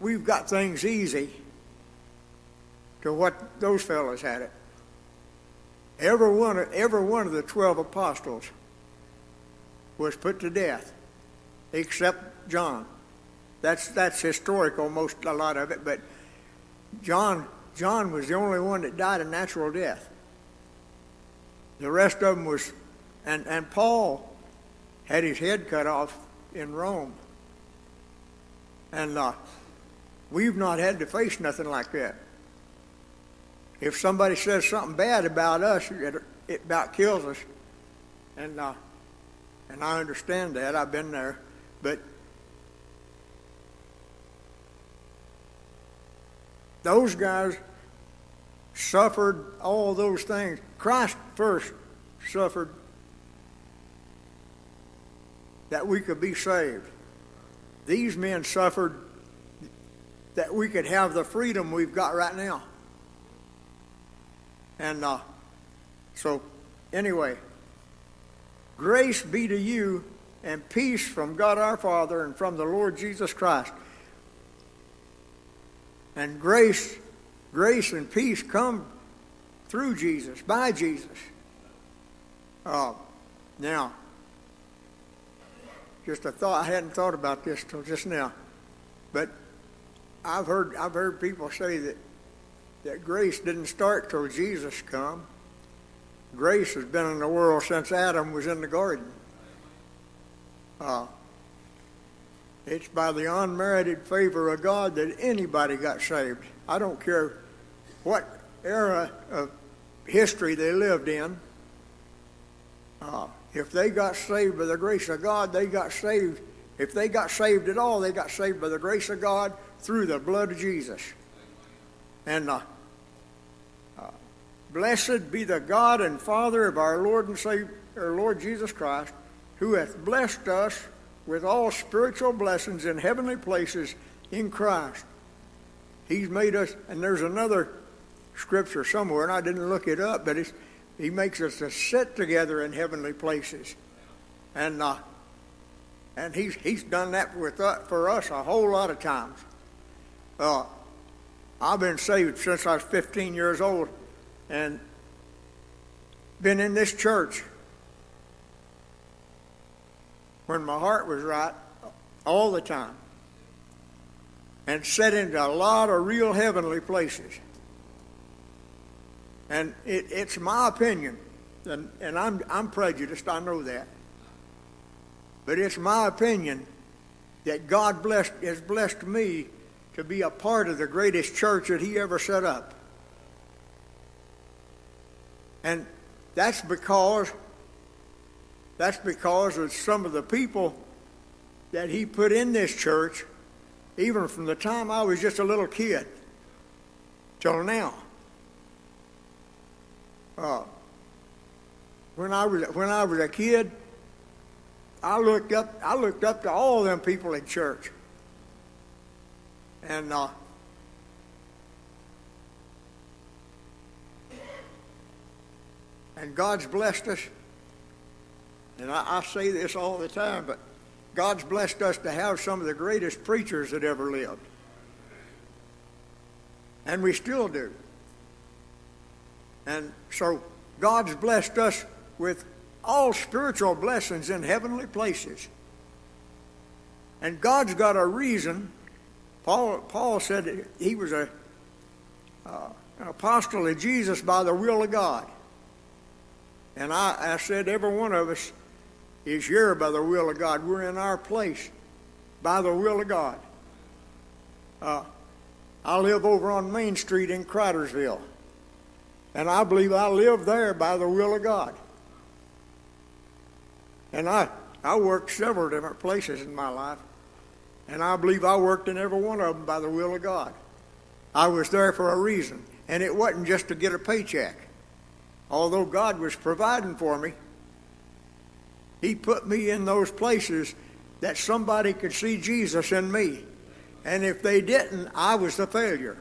we've 0.00 0.24
got 0.24 0.48
things 0.48 0.84
easy 0.84 1.28
to 3.02 3.12
what 3.12 3.60
those 3.60 3.82
fellows 3.82 4.22
had 4.22 4.42
it. 4.42 4.50
Every 5.98 6.30
one, 6.30 6.58
of, 6.58 6.72
every 6.72 7.04
one 7.04 7.26
of 7.26 7.32
the 7.32 7.42
twelve 7.42 7.78
apostles 7.78 8.48
was 9.98 10.16
put 10.16 10.40
to 10.40 10.50
death, 10.50 10.92
except 11.72 12.48
John. 12.48 12.86
That's 13.60 13.88
that's 13.88 14.20
historical, 14.20 14.88
most 14.88 15.24
a 15.24 15.32
lot 15.32 15.56
of 15.56 15.70
it, 15.70 15.84
but 15.84 16.00
John 17.02 17.46
John 17.76 18.12
was 18.12 18.28
the 18.28 18.34
only 18.34 18.60
one 18.60 18.82
that 18.82 18.96
died 18.96 19.20
a 19.20 19.24
natural 19.24 19.70
death. 19.70 20.08
The 21.80 21.90
rest 21.90 22.16
of 22.22 22.36
them 22.36 22.44
was, 22.44 22.72
and 23.24 23.46
and 23.46 23.70
Paul 23.70 24.28
had 25.04 25.24
his 25.24 25.38
head 25.38 25.68
cut 25.68 25.86
off 25.86 26.16
in 26.54 26.72
Rome. 26.72 27.14
And 28.92 29.18
uh, 29.18 29.32
we've 30.30 30.56
not 30.56 30.78
had 30.78 30.98
to 30.98 31.06
face 31.06 31.40
nothing 31.40 31.66
like 31.66 31.92
that. 31.92 32.16
If 33.80 33.98
somebody 33.98 34.34
says 34.34 34.68
something 34.68 34.96
bad 34.96 35.24
about 35.24 35.62
us, 35.62 35.90
it, 35.90 36.14
it 36.48 36.64
about 36.64 36.94
kills 36.94 37.24
us. 37.24 37.38
And 38.36 38.58
uh, 38.58 38.74
and 39.68 39.84
I 39.84 40.00
understand 40.00 40.56
that. 40.56 40.74
I've 40.74 40.90
been 40.90 41.10
there, 41.10 41.38
but 41.82 42.00
those 46.82 47.14
guys 47.14 47.56
suffered 48.74 49.44
all 49.60 49.94
those 49.94 50.22
things. 50.22 50.60
Christ 50.78 51.16
first 51.34 51.72
suffered 52.28 52.70
that 55.70 55.86
we 55.86 56.00
could 56.00 56.20
be 56.20 56.34
saved. 56.34 56.88
These 57.86 58.16
men 58.16 58.44
suffered 58.44 58.98
that 60.34 60.54
we 60.54 60.68
could 60.68 60.86
have 60.86 61.14
the 61.14 61.24
freedom 61.24 61.72
we've 61.72 61.94
got 61.94 62.14
right 62.14 62.34
now. 62.34 62.62
And 64.78 65.04
uh, 65.04 65.18
so, 66.14 66.40
anyway, 66.92 67.36
grace 68.76 69.22
be 69.22 69.48
to 69.48 69.58
you 69.58 70.04
and 70.42 70.66
peace 70.68 71.06
from 71.06 71.36
God 71.36 71.58
our 71.58 71.76
Father 71.76 72.24
and 72.24 72.36
from 72.36 72.56
the 72.56 72.64
Lord 72.64 72.96
Jesus 72.96 73.32
Christ. 73.32 73.72
And 76.16 76.40
grace, 76.40 76.96
grace 77.52 77.92
and 77.92 78.10
peace 78.10 78.42
come 78.42 78.86
through 79.68 79.96
Jesus, 79.96 80.42
by 80.42 80.72
Jesus. 80.72 81.06
Uh, 82.64 82.92
now, 83.58 83.92
just 86.06 86.24
a 86.24 86.32
thought. 86.32 86.64
I 86.64 86.66
hadn't 86.66 86.94
thought 86.94 87.14
about 87.14 87.44
this 87.44 87.64
till 87.64 87.82
just 87.82 88.06
now, 88.06 88.32
but 89.12 89.28
I've 90.24 90.46
heard 90.46 90.74
I've 90.76 90.94
heard 90.94 91.20
people 91.20 91.50
say 91.50 91.78
that 91.78 91.96
that 92.84 93.04
grace 93.04 93.40
didn't 93.40 93.66
start 93.66 94.10
till 94.10 94.26
Jesus 94.28 94.80
come. 94.82 95.26
Grace 96.36 96.74
has 96.74 96.84
been 96.84 97.06
in 97.06 97.18
the 97.18 97.28
world 97.28 97.62
since 97.62 97.92
Adam 97.92 98.32
was 98.32 98.46
in 98.46 98.60
the 98.60 98.66
garden. 98.66 99.10
Uh, 100.80 101.06
it's 102.66 102.88
by 102.88 103.12
the 103.12 103.34
unmerited 103.42 104.02
favor 104.02 104.52
of 104.52 104.62
God 104.62 104.94
that 104.96 105.16
anybody 105.18 105.76
got 105.76 106.02
saved. 106.02 106.44
I 106.68 106.78
don't 106.78 107.00
care 107.00 107.38
what 108.04 108.28
era 108.64 109.10
of 109.30 109.50
history 110.06 110.54
they 110.54 110.72
lived 110.72 111.08
in. 111.08 111.38
Uh, 113.00 113.28
if 113.54 113.70
they 113.70 113.90
got 113.90 114.16
saved 114.16 114.58
by 114.58 114.64
the 114.64 114.76
grace 114.76 115.08
of 115.08 115.22
God, 115.22 115.52
they 115.52 115.66
got 115.66 115.92
saved. 115.92 116.40
If 116.78 116.92
they 116.92 117.08
got 117.08 117.30
saved 117.30 117.68
at 117.68 117.78
all, 117.78 118.00
they 118.00 118.12
got 118.12 118.30
saved 118.30 118.60
by 118.60 118.68
the 118.68 118.78
grace 118.78 119.08
of 119.08 119.20
God 119.20 119.52
through 119.80 120.06
the 120.06 120.18
blood 120.18 120.52
of 120.52 120.58
Jesus. 120.58 121.00
And 122.26 122.50
uh, 122.50 122.60
uh, 123.98 124.10
blessed 124.72 125.30
be 125.30 125.44
the 125.44 125.60
God 125.60 126.00
and 126.00 126.20
Father 126.20 126.66
of 126.66 126.76
our 126.76 126.98
Lord 126.98 127.28
and 127.28 127.38
Savior, 127.38 127.72
our 127.96 128.12
Lord 128.12 128.40
Jesus 128.40 128.72
Christ, 128.72 129.12
who 129.58 129.74
hath 129.74 130.04
blessed 130.04 130.48
us 130.48 130.86
with 131.26 131.44
all 131.44 131.70
spiritual 131.70 132.32
blessings 132.32 132.84
in 132.84 132.98
heavenly 132.98 133.36
places 133.36 133.94
in 134.30 134.50
Christ. 134.50 135.04
He's 136.08 136.28
made 136.28 136.56
us, 136.56 136.74
and 136.88 137.02
there's 137.02 137.22
another 137.22 137.68
scripture 138.34 138.84
somewhere, 138.84 139.24
and 139.24 139.32
I 139.32 139.40
didn't 139.40 139.68
look 139.68 139.88
it 139.88 140.00
up, 140.00 140.24
but 140.24 140.36
He 140.96 141.10
makes 141.10 141.40
us 141.40 141.58
to 141.58 141.70
sit 141.70 142.16
together 142.16 142.64
in 142.64 142.72
heavenly 142.72 143.12
places, 143.12 143.74
and 144.54 144.82
uh, 144.82 144.96
and 146.16 146.34
He's 146.34 146.54
He's 146.54 146.82
done 146.82 147.12
that 147.12 147.36
with 147.36 147.60
uh, 147.60 147.80
for 147.80 148.08
us 148.08 148.30
a 148.30 148.42
whole 148.42 148.70
lot 148.70 148.90
of 148.90 149.00
times. 149.00 149.38
Uh, 150.38 150.64
I've 151.60 151.80
been 151.80 151.98
saved 151.98 152.38
since 152.38 152.64
I 152.64 152.74
was 152.74 152.84
15 152.84 153.34
years 153.34 153.60
old, 153.60 153.88
and 154.48 154.80
been 156.40 156.60
in 156.60 156.72
this 156.72 156.94
church 156.94 157.42
when 160.48 160.64
my 160.64 160.78
heart 160.78 161.06
was 161.06 161.22
right 161.22 161.52
all 162.24 162.52
the 162.52 162.60
time 162.62 162.94
and 164.66 164.84
set 164.84 165.12
into 165.12 165.38
a 165.38 165.46
lot 165.46 165.90
of 165.90 166.06
real 166.06 166.32
heavenly 166.32 166.80
places. 166.80 167.38
And 169.50 169.74
it, 169.84 170.06
it's 170.08 170.38
my 170.38 170.68
opinion, 170.68 171.18
and, 171.66 171.90
and 172.00 172.18
I'm, 172.18 172.42
I'm 172.48 172.70
prejudiced, 172.70 173.28
I 173.28 173.40
know 173.40 173.62
that. 173.62 173.88
But 175.44 175.58
it's 175.58 175.76
my 175.76 176.06
opinion 176.06 176.66
that 177.44 177.66
God 177.66 178.02
blessed, 178.02 178.32
has 178.42 178.62
blessed 178.62 179.02
me 179.02 179.48
to 179.96 180.04
be 180.04 180.22
a 180.22 180.30
part 180.30 180.70
of 180.70 180.78
the 180.78 180.86
greatest 180.86 181.36
church 181.36 181.68
that 181.68 181.82
He 181.82 181.98
ever 181.98 182.18
set 182.18 182.44
up. 182.44 182.72
And 185.62 185.84
that's 186.34 186.62
because 186.62 187.30
that's 188.78 188.96
because 188.96 189.58
of 189.58 189.72
some 189.72 190.06
of 190.06 190.12
the 190.12 190.22
people 190.22 190.74
that 191.72 191.90
he 191.90 192.06
put 192.06 192.32
in 192.32 192.52
this 192.52 192.74
church, 192.74 193.24
even 193.98 194.28
from 194.28 194.46
the 194.46 194.54
time 194.54 194.90
I 194.90 195.02
was 195.02 195.20
just 195.20 195.40
a 195.40 195.44
little 195.44 195.66
kid 195.66 196.06
till 197.40 197.62
now. 197.64 197.92
Uh, 200.38 200.62
when 202.14 202.32
I 202.32 202.46
was 202.46 202.62
when 202.74 202.88
I 202.88 203.02
was 203.04 203.18
a 203.18 203.28
kid, 203.28 203.72
I 205.02 205.18
looked 205.18 205.52
up 205.52 205.74
I 205.84 205.96
looked 205.96 206.22
up 206.22 206.42
to 206.44 206.50
all 206.50 206.84
them 206.84 207.00
people 207.00 207.34
in 207.34 207.44
church, 207.44 207.90
and 209.82 210.12
uh, 210.12 210.28
and 216.16 216.34
God's 216.36 216.66
blessed 216.66 217.08
us. 217.08 217.20
And 218.78 218.90
I, 218.90 219.18
I 219.18 219.24
say 219.24 219.50
this 219.50 219.76
all 219.76 219.98
the 219.98 220.08
time, 220.08 220.44
but 220.46 220.58
God's 221.14 221.44
blessed 221.44 221.82
us 221.82 221.98
to 221.98 222.10
have 222.10 222.40
some 222.40 222.60
of 222.60 222.66
the 222.66 222.74
greatest 222.74 223.24
preachers 223.24 223.72
that 223.72 223.82
ever 223.82 224.10
lived, 224.10 224.40
and 226.86 227.02
we 227.02 227.12
still 227.12 227.48
do. 227.48 227.72
And 229.66 229.92
so 230.10 230.42
God's 230.80 231.14
blessed 231.16 231.58
us 231.58 231.84
with 232.18 232.44
all 232.84 233.12
spiritual 233.12 233.74
blessings 233.74 234.30
in 234.30 234.42
heavenly 234.42 234.86
places. 234.86 235.48
And 237.20 237.40
God's 237.40 237.74
got 237.74 237.96
a 237.96 238.06
reason. 238.06 238.70
Paul, 239.44 239.78
Paul 239.78 240.20
said 240.20 240.66
he 240.78 240.94
was 240.94 241.12
a, 241.12 241.28
uh, 242.46 242.68
an 243.00 243.08
apostle 243.08 243.66
of 243.66 243.78
Jesus 243.78 244.22
by 244.22 244.42
the 244.42 244.54
will 244.54 244.82
of 244.82 244.90
God. 244.90 245.26
And 246.76 246.92
I, 246.92 247.34
I 247.34 247.36
said, 247.38 247.68
every 247.68 247.94
one 247.94 248.12
of 248.12 248.28
us 248.28 248.52
is 249.32 249.46
here 249.46 249.74
by 249.74 249.90
the 249.90 250.02
will 250.02 250.30
of 250.30 250.38
God. 250.38 250.64
We're 250.64 250.88
in 250.88 250.98
our 250.98 251.18
place 251.18 251.70
by 252.42 252.62
the 252.62 252.72
will 252.72 253.00
of 253.00 253.08
God. 253.08 253.38
Uh, 254.80 255.04
I 255.84 255.98
live 255.98 256.24
over 256.24 256.50
on 256.50 256.72
Main 256.72 256.96
Street 256.96 257.30
in 257.30 257.44
Cridersville. 257.44 258.20
And 259.34 259.48
I 259.48 259.64
believe 259.64 259.92
I 259.92 260.08
live 260.08 260.44
there 260.44 260.74
by 260.74 260.96
the 260.96 261.08
will 261.08 261.34
of 261.34 261.42
God. 261.42 261.74
And 264.12 264.28
I, 264.28 264.48
I 264.82 264.96
worked 264.96 265.30
several 265.30 265.68
different 265.68 265.98
places 265.98 266.42
in 266.42 266.54
my 266.54 266.68
life. 266.68 266.98
And 267.88 268.02
I 268.02 268.16
believe 268.16 268.44
I 268.44 268.56
worked 268.56 268.88
in 268.88 268.98
every 268.98 269.20
one 269.20 269.40
of 269.40 269.56
them 269.56 269.64
by 269.64 269.80
the 269.80 269.88
will 269.88 270.14
of 270.14 270.22
God. 270.22 270.52
I 271.34 271.48
was 271.48 271.70
there 271.70 271.92
for 271.92 272.12
a 272.12 272.20
reason. 272.20 272.64
And 272.88 273.02
it 273.02 273.14
wasn't 273.14 273.46
just 273.46 273.68
to 273.68 273.74
get 273.74 273.92
a 273.92 273.98
paycheck. 273.98 274.56
Although 275.50 275.84
God 275.84 276.18
was 276.18 276.36
providing 276.36 276.96
for 276.96 277.18
me, 277.18 277.32
He 279.00 279.14
put 279.14 279.46
me 279.46 279.70
in 279.70 279.84
those 279.84 280.10
places 280.10 280.74
that 281.20 281.36
somebody 281.36 281.92
could 281.92 282.12
see 282.12 282.38
Jesus 282.40 282.92
in 282.92 283.10
me. 283.10 283.44
And 284.04 284.24
if 284.24 284.42
they 284.42 284.60
didn't, 284.60 285.08
I 285.14 285.34
was 285.34 285.56
the 285.56 285.66
failure. 285.66 286.16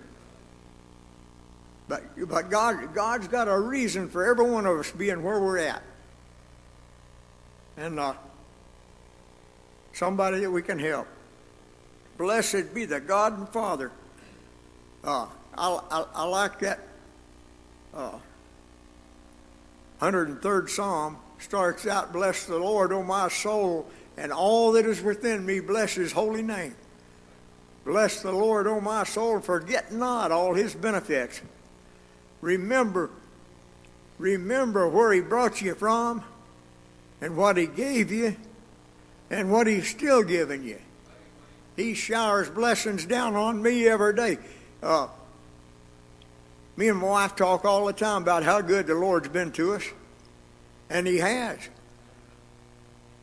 But, 1.88 2.04
but 2.28 2.50
God, 2.50 2.94
God's 2.94 3.28
got 3.28 3.48
a 3.48 3.58
reason 3.58 4.10
for 4.10 4.26
every 4.26 4.50
one 4.50 4.66
of 4.66 4.78
us 4.80 4.92
being 4.92 5.24
where 5.24 5.40
we're 5.40 5.60
at. 5.60 5.82
And 7.78 8.00
uh, 8.00 8.14
somebody 9.94 10.40
that 10.42 10.52
we 10.52 10.62
can 10.62 10.80
help. 10.80 11.08
Blessed 12.18 12.74
be 12.74 12.86
the 12.86 13.00
God 13.00 13.38
and 13.38 13.48
Father. 13.50 13.92
Uh, 15.04 15.28
I, 15.58 15.80
I, 15.90 16.06
I, 16.16 16.24
like 16.26 16.60
that 16.60 16.80
uh, 17.94 18.18
103rd 20.02 20.70
Psalm. 20.70 21.18
Starts 21.40 21.86
out, 21.88 22.14
Bless 22.14 22.46
the 22.46 22.58
Lord, 22.58 22.92
O 22.92 23.04
my 23.04 23.30
soul, 23.30 23.88
and 24.18 24.32
all 24.32 24.72
that 24.74 24.86
is 24.86 25.02
within 25.02 25.46
me, 25.46 25.60
bless 25.60 25.94
his 25.94 26.12
holy 26.12 26.42
name. 26.42 26.76
Bless 27.86 28.22
the 28.22 28.32
Lord, 28.32 28.68
O 28.68 28.82
my 28.82 29.04
soul, 29.04 29.40
forget 29.40 29.92
not 29.92 30.32
all 30.32 30.54
his 30.54 30.74
benefits 30.74 31.42
remember 32.42 33.10
remember 34.18 34.88
where 34.88 35.14
he 35.14 35.22
brought 35.22 35.62
you 35.62 35.76
from 35.76 36.24
and 37.22 37.36
what 37.36 37.58
he 37.58 37.68
gave 37.68 38.12
you 38.12 38.36
and 39.30 39.52
what 39.52 39.68
he's 39.68 39.88
still 39.88 40.24
giving 40.24 40.64
you. 40.64 40.80
He 41.76 41.94
showers 41.94 42.50
blessings 42.50 43.06
down 43.06 43.36
on 43.36 43.62
me 43.62 43.88
every 43.88 44.16
day. 44.16 44.38
Uh, 44.82 45.08
me 46.76 46.90
and 46.90 47.00
my 47.00 47.08
wife 47.08 47.36
talk 47.36 47.66
all 47.66 47.86
the 47.86 47.94
time 47.94 48.24
about 48.24 48.44
how 48.44 48.62
good 48.62 48.88
the 48.88 48.96
Lord's 48.96 49.30
been 49.30 49.52
to 49.54 49.74
us, 49.74 49.84
and 50.90 51.08
He 51.08 51.18
has. 51.18 51.70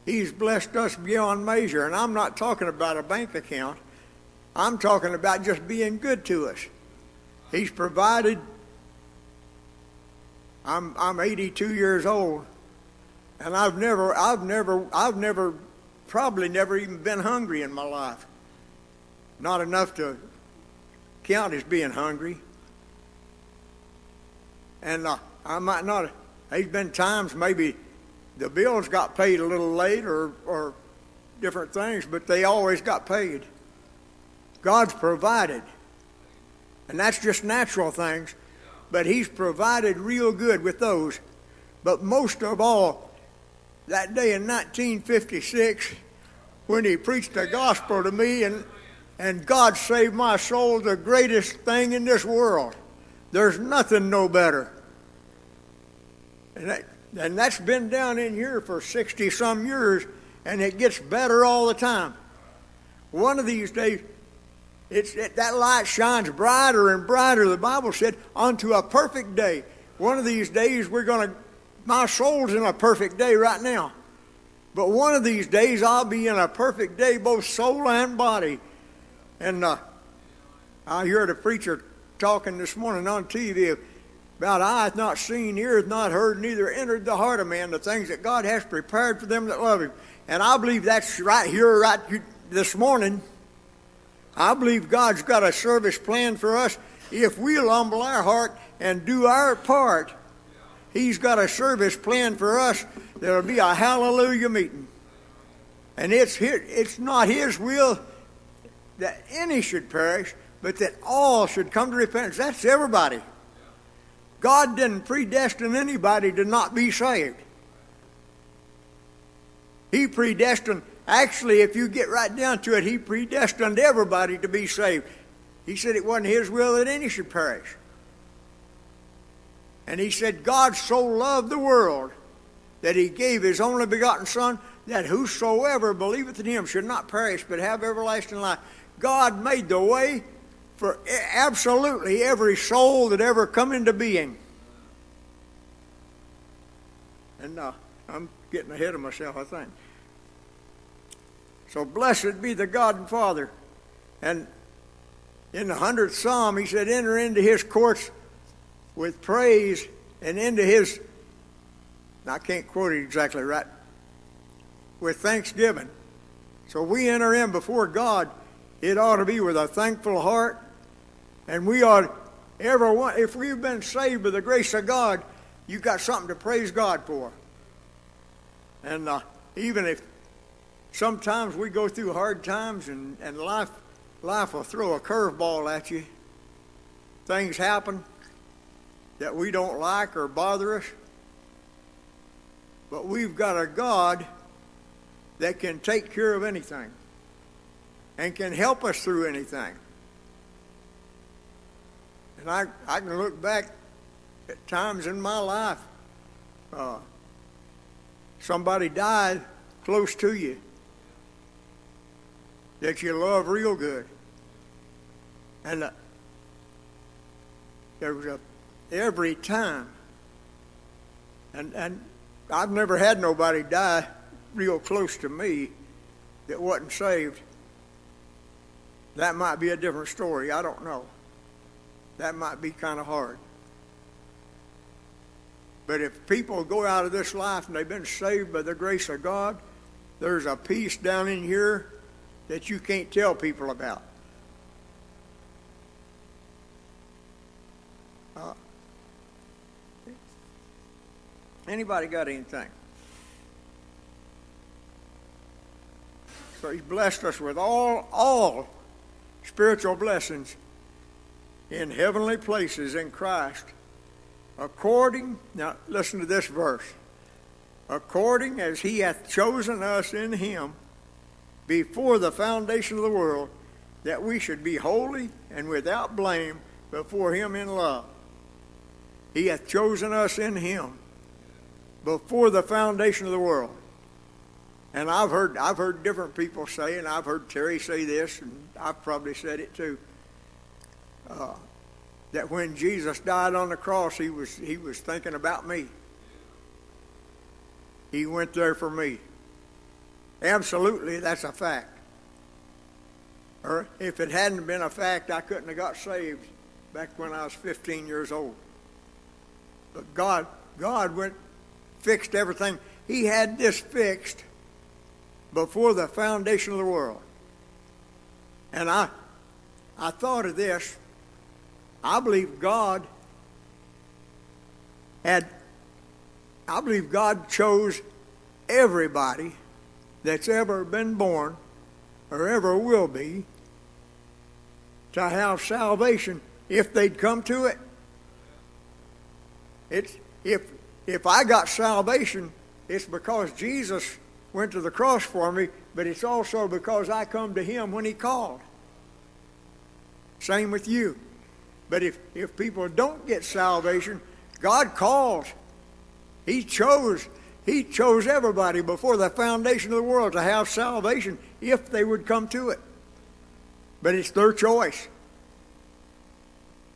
He's 0.05 0.33
blessed 0.33 0.77
us 0.77 0.97
beyond 0.97 1.47
measure, 1.47 1.87
and 1.87 1.95
I'm 1.95 2.13
not 2.13 2.37
talking 2.37 2.69
about 2.69 2.97
a 2.97 3.03
bank 3.03 3.35
account. 3.35 3.79
I'm 4.55 4.79
talking 4.79 5.15
about 5.15 5.43
just 5.43 5.67
being 5.67 5.99
good 5.99 6.25
to 6.27 6.49
us. 6.49 6.67
He's 7.51 7.71
provided 7.71 8.39
I'm 10.65 10.95
I'm 10.99 11.21
82 11.21 11.75
years 11.75 12.07
old, 12.07 12.47
and 13.39 13.57
I've 13.57 13.77
never 13.77 14.17
I've 14.17 14.43
never 14.43 14.87
I've 14.93 15.17
never 15.17 15.55
probably 16.09 16.49
never 16.49 16.77
even 16.77 17.03
been 17.03 17.21
hungry 17.21 17.63
in 17.63 17.73
my 17.73 17.85
life. 17.85 18.27
Not 19.39 19.61
enough 19.61 19.95
to 19.97 20.17
count 21.25 21.53
as 21.55 21.63
being 21.65 21.91
hungry. 21.91 22.39
And 24.81 25.07
uh, 25.07 25.17
I 25.45 25.59
might 25.59 25.85
not, 25.85 26.11
there's 26.55 26.67
been 26.69 26.93
times 26.93 27.35
maybe 27.35 27.75
the 28.39 28.49
bills 28.49 28.87
got 28.89 29.17
paid 29.17 29.41
a 29.41 29.45
little 29.45 29.73
late 29.73 30.05
or, 30.05 30.31
or 30.47 30.75
different 31.41 31.75
things, 31.75 32.07
but 32.07 32.29
they 32.29 32.45
always 32.45 32.81
got 32.81 33.07
paid. 33.07 33.43
God's 34.63 34.95
provided. 34.95 35.63
And 36.89 36.99
that's 36.99 37.21
just 37.21 37.43
natural 37.43 37.91
things. 37.91 38.37
But 38.93 39.05
He's 39.05 39.29
provided 39.29 39.99
real 39.99 40.31
good 40.31 40.63
with 40.63 40.79
those. 40.79 41.19
But 41.83 42.05
most 42.05 42.45
of 42.45 42.61
all, 42.61 43.11
that 43.89 44.15
day 44.15 44.35
in 44.35 44.47
1956, 44.47 45.93
when 46.69 46.85
He 46.85 46.97
preached 46.97 47.35
the 47.35 47.49
gospel 47.49 48.05
to 48.05 48.13
me 48.13 48.45
and, 48.45 48.65
and 49.19 49.45
God 49.45 49.77
saved 49.77 50.15
my 50.15 50.37
soul, 50.37 50.79
the 50.79 50.97
greatest 50.97 51.57
thing 51.63 51.95
in 51.95 52.05
this 52.05 52.25
world. 52.25 52.77
There's 53.33 53.59
nothing 53.59 54.09
no 54.09 54.29
better. 54.29 54.71
And, 56.57 56.71
that, 56.71 56.85
and 57.17 57.39
that's 57.39 57.59
been 57.59 57.89
down 57.89 58.19
in 58.19 58.35
here 58.35 58.61
for 58.61 58.81
60 58.81 59.31
some 59.31 59.67
years, 59.67 60.05
and 60.45 60.61
it 60.61 60.79
gets 60.79 60.99
better 60.99 61.45
all 61.45 61.67
the 61.67 61.75
time. 61.75 62.15
One 63.11 63.39
of 63.39 63.47
these 63.47 63.71
days, 63.71 64.01
it's, 64.91 65.15
it, 65.15 65.37
that 65.37 65.57
light 65.57 65.87
shines 65.87 66.31
brighter 66.31 66.93
and 66.93 67.07
brighter, 67.07 67.49
the 67.49 67.57
Bible 67.57 67.93
said, 67.93 68.17
unto 68.35 68.73
a 68.73 68.83
perfect 68.83 69.35
day. 69.35 69.65
One 69.99 70.19
of 70.19 70.25
these 70.25 70.51
days, 70.51 70.89
we're 70.89 71.05
going 71.05 71.29
to, 71.29 71.37
my 71.85 72.07
soul's 72.07 72.53
in 72.53 72.65
a 72.65 72.73
perfect 72.73 73.19
day 73.19 73.35
right 73.35 73.61
now. 73.61 73.93
But 74.75 74.91
one 74.91 75.15
of 75.15 75.23
these 75.23 75.47
days, 75.47 75.83
I'll 75.83 76.05
be 76.05 76.27
in 76.27 76.37
a 76.37 76.49
perfect 76.49 76.97
day, 76.97 77.17
both 77.17 77.45
soul 77.45 77.89
and 77.89 78.19
body. 78.19 78.59
And 79.39 79.65
uh, 79.65 79.79
I 80.87 81.07
heard 81.07 81.31
a 81.31 81.35
preacher 81.35 81.85
talking 82.19 82.59
this 82.59 82.77
morning 82.77 83.07
on 83.07 83.25
TV 83.25 83.79
about 84.39 84.63
eye 84.63 84.85
hath 84.85 84.97
not 84.97 85.19
seen, 85.19 85.57
ear 85.59 85.77
hath 85.77 85.87
not 85.87 86.13
heard, 86.13 86.41
neither 86.41 86.71
entered 86.71 87.05
the 87.05 87.17
heart 87.17 87.41
of 87.41 87.47
man 87.47 87.71
the 87.71 87.79
things 87.79 88.09
that 88.09 88.23
God 88.23 88.45
has 88.45 88.65
prepared 88.65 89.21
for 89.21 89.27
them 89.27 89.47
that 89.47 89.61
love 89.61 89.81
Him. 89.81 89.93
And 90.29 90.43
I 90.43 90.57
believe 90.57 90.85
that's 90.85 91.21
right 91.21 91.49
here, 91.49 91.81
right 91.81 92.01
this 92.51 92.75
morning. 92.75 93.23
I 94.37 94.55
believe 94.55 94.89
God's 94.89 95.23
got 95.23 95.43
a 95.43 95.53
service 95.53 95.99
plan 95.99 96.37
for 96.37 96.57
us. 96.57 96.77
If 97.11 97.39
we'll 97.39 97.71
humble 97.71 98.03
our 98.03 98.23
heart 98.23 98.59
and 98.81 99.05
do 99.05 99.27
our 99.27 99.55
part, 99.55 100.13
He's 100.93 101.19
got 101.19 101.39
a 101.39 101.49
service 101.49 101.97
plan 101.97 102.37
for 102.37 102.59
us 102.59 102.85
There'll 103.25 103.43
be 103.43 103.59
a 103.59 103.75
hallelujah 103.75 104.51
meeting. 104.51 104.87
And 105.97 106.13
it's, 106.13 106.35
his, 106.35 106.61
it's 106.67 106.99
not 106.99 107.29
His 107.29 107.59
will 107.59 107.99
that 108.99 109.25
any 109.31 109.63
should 109.63 109.89
perish, 109.89 110.35
but 110.61 110.77
that 110.77 110.95
all 111.03 111.47
should 111.47 111.71
come 111.71 111.91
to 111.91 111.97
repentance. 111.97 112.37
That's 112.37 112.65
everybody. 112.67 113.21
God 114.45 114.77
didn't 114.77 115.07
predestine 115.07 115.75
anybody 115.75 116.31
to 116.31 116.45
not 116.45 116.75
be 116.75 116.91
saved. 116.91 117.39
He 119.91 120.07
predestined, 120.07 120.83
actually, 121.09 121.63
if 121.63 121.75
you 121.75 121.89
get 121.89 122.11
right 122.11 122.37
down 122.37 122.61
to 122.61 122.77
it, 122.77 122.85
He 122.85 122.99
predestined 122.99 123.79
everybody 123.79 124.37
to 124.37 124.47
be 124.47 124.67
saved. 124.67 125.07
He 125.65 125.77
said 125.77 125.97
it 125.97 126.05
wasn't 126.05 126.27
His 126.27 126.51
will 126.51 126.77
that 126.77 126.89
any 126.89 127.09
should 127.09 127.31
perish. 127.31 127.75
And 129.87 129.99
He 129.99 130.11
said, 130.11 130.45
God 130.45 130.77
so 130.77 131.03
loved 131.03 131.49
the 131.49 131.59
world 131.59 132.11
that 132.83 132.97
He 132.97 133.09
gave 133.09 133.43
His 133.43 133.63
only 133.63 133.87
begotten 133.87 134.27
Son, 134.27 134.59
that 134.87 135.07
whosoever 135.07 135.95
believeth 135.95 136.39
in 136.39 136.45
Him 136.45 136.67
should 136.67 136.85
not 136.85 137.09
perish 137.09 137.47
but 137.49 137.61
have 137.61 137.83
everlasting 137.83 138.43
life. 138.43 138.59
God 138.99 139.43
made 139.43 139.71
the 139.71 139.81
way 139.81 140.23
for 140.77 140.99
absolutely 141.33 142.23
every 142.23 142.57
soul 142.57 143.09
that 143.11 143.21
ever 143.21 143.47
come 143.47 143.73
into 143.73 143.93
being. 143.93 144.37
And 147.41 147.59
uh, 147.59 147.73
I'm 148.09 148.29
getting 148.51 148.73
ahead 148.73 148.95
of 148.95 149.01
myself, 149.01 149.37
I 149.37 149.45
think. 149.45 149.69
So 151.69 151.85
blessed 151.85 152.41
be 152.41 152.55
the 152.55 152.67
God 152.67 152.97
and 152.97 153.09
Father. 153.09 153.51
And 154.23 154.47
in 155.53 155.69
the 155.69 155.75
100th 155.75 156.13
Psalm, 156.13 156.57
he 156.57 156.67
said, 156.67 156.89
Enter 156.89 157.19
into 157.19 157.43
his 157.43 157.63
courts 157.63 158.11
with 158.97 159.21
praise 159.21 159.87
and 160.23 160.39
into 160.39 160.65
his, 160.65 161.01
I 162.27 162.39
can't 162.39 162.67
quote 162.67 162.93
it 162.93 163.03
exactly 163.03 163.43
right, 163.43 163.67
with 165.01 165.19
thanksgiving. 165.19 165.89
So 166.69 166.83
we 166.83 167.09
enter 167.09 167.35
in 167.35 167.53
before 167.53 167.87
God, 167.87 168.31
it 168.81 168.97
ought 168.97 169.17
to 169.17 169.25
be 169.25 169.41
with 169.41 169.57
a 169.57 169.69
thankful 169.69 170.21
heart 170.21 170.64
and 171.47 171.67
we 171.67 171.83
ought, 171.83 172.15
everyone, 172.59 173.19
if 173.19 173.37
we've 173.37 173.61
been 173.61 173.83
saved 173.83 174.23
by 174.23 174.31
the 174.31 174.41
grace 174.41 174.73
of 174.75 174.87
God, 174.87 175.23
you 175.67 175.79
got 175.79 176.01
something 176.01 176.29
to 176.29 176.35
praise 176.35 176.71
God 176.71 177.05
for. 177.07 177.33
And 178.83 179.09
uh, 179.09 179.21
even 179.57 179.87
if 179.87 180.03
sometimes 180.93 181.57
we 181.57 181.71
go 181.71 181.89
through 181.89 182.13
hard 182.13 182.45
times 182.45 182.89
and, 182.89 183.17
and 183.21 183.39
life, 183.39 183.71
life 184.23 184.55
will 184.55 184.63
throw 184.63 184.95
a 184.95 185.01
curveball 185.01 185.75
at 185.75 185.91
you, 185.91 186.05
things 187.27 187.57
happen 187.57 188.05
that 189.19 189.35
we 189.35 189.51
don't 189.51 189.79
like 189.79 190.17
or 190.17 190.29
bother 190.29 190.79
us. 190.79 190.85
But 192.91 193.07
we've 193.07 193.35
got 193.35 193.61
a 193.61 193.67
God 193.67 194.27
that 195.39 195.59
can 195.59 195.79
take 195.81 196.13
care 196.13 196.35
of 196.35 196.45
anything 196.45 196.91
and 198.19 198.35
can 198.35 198.53
help 198.53 198.85
us 198.85 199.03
through 199.03 199.27
anything. 199.27 199.75
And 202.45 202.51
I, 202.51 202.67
I 202.87 203.01
can 203.01 203.17
look 203.17 203.41
back 203.41 203.71
at 204.51 204.67
times 204.69 205.07
in 205.07 205.19
my 205.19 205.39
life. 205.39 205.79
Uh, 206.75 206.99
somebody 208.39 208.91
died 208.91 209.41
close 209.87 210.15
to 210.17 210.35
you 210.35 210.61
that 212.81 213.03
you 213.03 213.15
love 213.15 213.49
real 213.49 213.75
good. 213.75 214.07
And 215.65 215.85
uh, 215.85 215.91
there 218.01 218.13
was 218.13 218.27
a 218.27 218.39
every 218.93 219.37
time. 219.37 219.89
And 221.55 221.73
and 221.73 221.99
I've 222.51 222.71
never 222.71 222.99
had 222.99 223.23
nobody 223.23 223.63
die 223.63 224.07
real 224.55 224.79
close 224.79 225.17
to 225.19 225.31
me 225.31 225.71
that 226.49 226.61
wasn't 226.61 226.93
saved. 226.93 227.41
That 229.17 229.35
might 229.35 229.61
be 229.61 229.71
a 229.71 229.79
different 229.79 230.09
story. 230.09 230.51
I 230.51 230.61
don't 230.61 230.85
know 230.85 231.07
that 232.19 232.35
might 232.35 232.61
be 232.61 232.71
kind 232.71 233.01
of 233.01 233.07
hard. 233.07 233.39
But 235.87 236.01
if 236.01 236.27
people 236.27 236.65
go 236.65 236.87
out 236.87 237.05
of 237.05 237.13
this 237.13 237.35
life 237.35 237.67
and 237.67 237.77
they've 237.77 237.89
been 237.89 238.07
saved 238.07 238.53
by 238.53 238.63
the 238.63 238.75
grace 238.75 239.09
of 239.09 239.23
God, 239.23 239.59
there's 240.21 240.47
a 240.47 240.57
peace 240.57 240.97
down 240.97 241.29
in 241.29 241.43
here 241.43 241.93
that 242.49 242.71
you 242.71 242.79
can't 242.79 243.11
tell 243.11 243.35
people 243.35 243.71
about. 243.71 244.03
Uh, 248.37 248.55
anybody 251.69 252.07
got 252.07 252.29
anything? 252.29 252.69
So 256.61 256.71
he's 256.71 256.83
blessed 256.83 257.25
us 257.25 257.41
with 257.41 257.59
all 257.59 258.09
all 258.11 258.69
spiritual 259.43 259.97
blessings 259.97 260.57
in 261.75 261.91
heavenly 261.91 262.37
places 262.37 262.95
in 262.95 263.11
Christ, 263.11 263.65
according, 264.59 265.39
now 265.55 265.77
listen 265.89 266.21
to 266.21 266.27
this 266.27 266.47
verse, 266.47 266.85
according 267.89 268.61
as 268.61 268.81
he 268.81 269.01
hath 269.01 269.29
chosen 269.29 269.83
us 269.83 270.15
in 270.15 270.33
him 270.33 270.75
before 271.67 272.19
the 272.19 272.33
foundation 272.33 272.97
of 272.97 273.03
the 273.03 273.11
world, 273.11 273.49
that 274.05 274.23
we 274.23 274.39
should 274.39 274.63
be 274.63 274.77
holy 274.77 275.31
and 275.51 275.69
without 275.69 276.15
blame 276.15 276.61
before 276.91 277.35
him 277.35 277.57
in 277.57 277.69
love. 277.69 278.05
He 279.33 279.47
hath 279.47 279.67
chosen 279.67 280.13
us 280.13 280.39
in 280.39 280.57
him 280.57 280.99
before 282.05 282.51
the 282.51 282.63
foundation 282.63 283.27
of 283.27 283.33
the 283.33 283.39
world. 283.39 283.75
And 284.93 285.11
I've 285.11 285.31
heard 285.31 285.59
I've 285.59 285.79
heard 285.79 286.05
different 286.05 286.37
people 286.37 286.69
say, 286.69 286.99
and 286.99 287.09
I've 287.09 287.25
heard 287.25 287.49
Terry 287.49 287.81
say 287.81 288.05
this, 288.05 288.41
and 288.41 288.69
I've 288.79 289.03
probably 289.03 289.35
said 289.35 289.59
it 289.59 289.75
too 289.75 289.99
uh, 291.29 291.55
that 292.33 292.51
when 292.51 292.77
Jesus 292.77 293.19
died 293.21 293.55
on 293.55 293.69
the 293.69 293.77
cross, 293.77 294.17
he 294.17 294.31
was, 294.31 294.57
he 294.57 294.77
was 294.77 295.01
thinking 295.01 295.35
about 295.35 295.67
me. 295.67 295.87
He 298.11 298.27
went 298.27 298.53
there 298.53 298.75
for 298.75 298.91
me. 298.91 299.19
Absolutely, 300.43 301.21
that's 301.21 301.45
a 301.45 301.53
fact. 301.53 301.99
Or 303.63 303.89
if 303.99 304.21
it 304.21 304.31
hadn't 304.31 304.67
been 304.67 304.83
a 304.83 304.91
fact, 304.91 305.31
I 305.31 305.41
couldn't 305.41 305.69
have 305.69 305.77
got 305.77 305.97
saved 305.97 306.47
back 306.93 307.19
when 307.19 307.33
I 307.33 307.45
was 307.45 307.55
15 307.55 308.07
years 308.07 308.31
old. 308.31 308.55
But 309.95 310.13
God, 310.13 310.47
God 310.79 311.17
went, 311.17 311.35
fixed 312.01 312.35
everything. 312.35 312.79
He 313.09 313.25
had 313.25 313.59
this 313.59 313.81
fixed 313.81 314.45
before 315.55 315.95
the 315.95 316.09
foundation 316.09 316.73
of 316.73 316.79
the 316.79 316.85
world. 316.85 317.21
And 318.73 318.91
I, 318.91 319.09
I 319.99 320.11
thought 320.11 320.47
of 320.47 320.57
this. 320.57 320.97
I 322.05 322.21
believe 322.21 322.61
God 322.61 323.07
had, 325.25 325.49
I 326.69 326.83
believe 326.83 327.11
God 327.11 327.49
chose 327.49 328.03
everybody 328.69 329.53
that's 330.23 330.49
ever 330.49 330.85
been 330.85 331.15
born 331.15 331.57
or 332.31 332.47
ever 332.47 332.77
will 332.77 333.09
be 333.09 333.47
to 335.13 335.29
have 335.29 335.63
salvation 335.63 336.43
if 336.69 336.93
they'd 336.93 337.17
come 337.17 337.43
to 337.45 337.65
it. 337.65 337.79
It's, 339.89 340.17
if, 340.45 340.63
if 341.07 341.27
I 341.27 341.45
got 341.45 341.69
salvation, 341.71 342.53
it's 342.87 343.07
because 343.07 343.51
Jesus 343.53 344.19
went 344.53 344.73
to 344.73 344.83
the 344.83 344.91
cross 344.91 345.23
for 345.23 345.51
me, 345.53 345.69
but 345.95 346.07
it's 346.07 346.25
also 346.25 346.69
because 346.69 347.09
I 347.09 347.25
come 347.25 347.55
to 347.55 347.63
Him 347.63 347.93
when 347.93 348.05
He 348.05 348.13
called. 348.13 348.61
Same 350.39 350.71
with 350.71 350.87
you. 350.87 351.17
But 351.89 352.03
if, 352.03 352.19
if 352.35 352.57
people 352.57 352.89
don't 352.89 353.27
get 353.27 353.45
salvation, 353.45 354.21
God 354.61 354.95
calls. 354.95 355.47
He 356.47 356.65
chose. 356.65 357.29
He 357.67 357.85
chose 357.85 358.27
everybody 358.27 358.83
before 358.83 359.17
the 359.17 359.31
foundation 359.31 359.93
of 359.93 359.97
the 359.97 360.03
world 360.03 360.33
to 360.33 360.43
have 360.43 360.69
salvation 360.69 361.39
if 361.61 361.91
they 361.91 362.05
would 362.05 362.27
come 362.27 362.49
to 362.49 362.71
it. 362.71 362.81
But 364.03 364.15
it's 364.15 364.31
their 364.31 364.53
choice. 364.53 365.09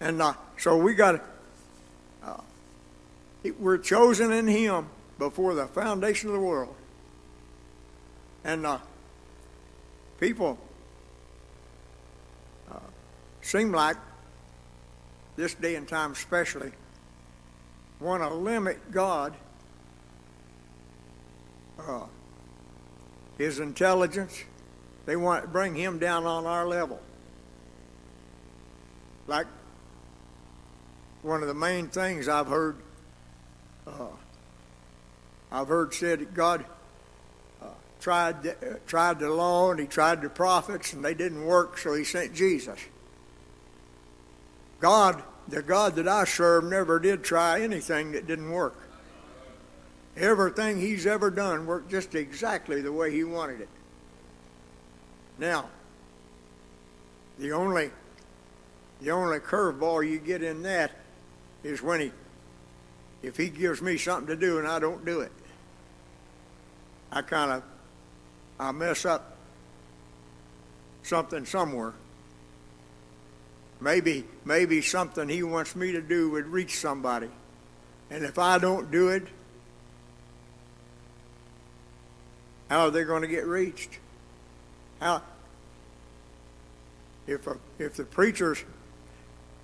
And 0.00 0.20
uh, 0.20 0.34
so 0.58 0.76
we 0.76 0.94
got 0.94 1.24
uh, 2.22 2.40
we're 3.58 3.78
chosen 3.78 4.32
in 4.32 4.46
Him 4.46 4.86
before 5.18 5.54
the 5.54 5.66
foundation 5.66 6.28
of 6.28 6.34
the 6.34 6.40
world. 6.40 6.74
And 8.44 8.64
uh, 8.64 8.78
people 10.20 10.58
uh, 12.70 12.78
seem 13.42 13.72
like, 13.72 13.96
this 15.38 15.54
day 15.54 15.76
and 15.76 15.86
time 15.86 16.10
especially, 16.10 16.72
want 18.00 18.24
to 18.24 18.28
limit 18.28 18.90
God, 18.90 19.32
uh, 21.78 22.06
His 23.38 23.60
intelligence. 23.60 24.42
They 25.06 25.14
want 25.14 25.44
to 25.44 25.48
bring 25.48 25.76
Him 25.76 26.00
down 26.00 26.26
on 26.26 26.44
our 26.44 26.66
level. 26.66 27.00
Like 29.28 29.46
one 31.22 31.42
of 31.42 31.46
the 31.46 31.54
main 31.54 31.86
things 31.86 32.28
I've 32.28 32.48
heard, 32.48 32.74
uh, 33.86 34.08
I've 35.52 35.68
heard 35.68 35.94
said 35.94 36.18
that 36.18 36.34
God 36.34 36.64
uh, 37.62 37.66
tried 38.00 38.42
the, 38.42 38.56
uh, 38.56 38.78
tried 38.88 39.20
the 39.20 39.30
law 39.30 39.70
and 39.70 39.78
He 39.78 39.86
tried 39.86 40.20
the 40.20 40.30
prophets 40.30 40.94
and 40.94 41.04
they 41.04 41.14
didn't 41.14 41.46
work, 41.46 41.78
so 41.78 41.94
He 41.94 42.02
sent 42.02 42.34
Jesus. 42.34 42.80
God, 44.80 45.22
the 45.48 45.62
God 45.62 45.96
that 45.96 46.08
I 46.08 46.24
serve, 46.24 46.64
never 46.64 46.98
did 46.98 47.22
try 47.22 47.60
anything 47.60 48.12
that 48.12 48.26
didn't 48.26 48.50
work. 48.50 48.76
Everything 50.16 50.80
He's 50.80 51.06
ever 51.06 51.30
done 51.30 51.66
worked 51.66 51.90
just 51.90 52.14
exactly 52.14 52.80
the 52.80 52.92
way 52.92 53.12
He 53.12 53.24
wanted 53.24 53.60
it. 53.60 53.68
Now, 55.38 55.68
the 57.38 57.52
only 57.52 57.90
the 59.00 59.10
only 59.10 59.38
curveball 59.38 60.08
you 60.08 60.18
get 60.18 60.42
in 60.42 60.62
that 60.62 60.90
is 61.62 61.82
when 61.82 62.00
he, 62.00 62.12
if 63.22 63.36
he 63.36 63.48
gives 63.48 63.80
me 63.80 63.96
something 63.96 64.26
to 64.26 64.36
do 64.36 64.58
and 64.58 64.66
I 64.66 64.78
don't 64.78 65.04
do 65.04 65.20
it, 65.20 65.32
I 67.12 67.22
kind 67.22 67.52
of, 67.52 67.62
I 68.58 68.72
mess 68.72 69.04
up 69.04 69.36
something 71.02 71.44
somewhere. 71.44 71.94
Maybe, 73.80 74.24
maybe 74.44 74.82
something 74.82 75.28
he 75.28 75.42
wants 75.42 75.76
me 75.76 75.92
to 75.92 76.02
do 76.02 76.30
would 76.30 76.46
reach 76.46 76.78
somebody. 76.78 77.28
And 78.10 78.24
if 78.24 78.38
I 78.38 78.58
don't 78.58 78.90
do 78.90 79.08
it, 79.08 79.26
how 82.68 82.86
are 82.86 82.90
they 82.90 83.04
going 83.04 83.22
to 83.22 83.28
get 83.28 83.46
reached? 83.46 83.98
How, 85.00 85.22
if, 87.26 87.46
a, 87.46 87.56
if 87.78 87.94
the 87.94 88.04
preacher's 88.04 88.64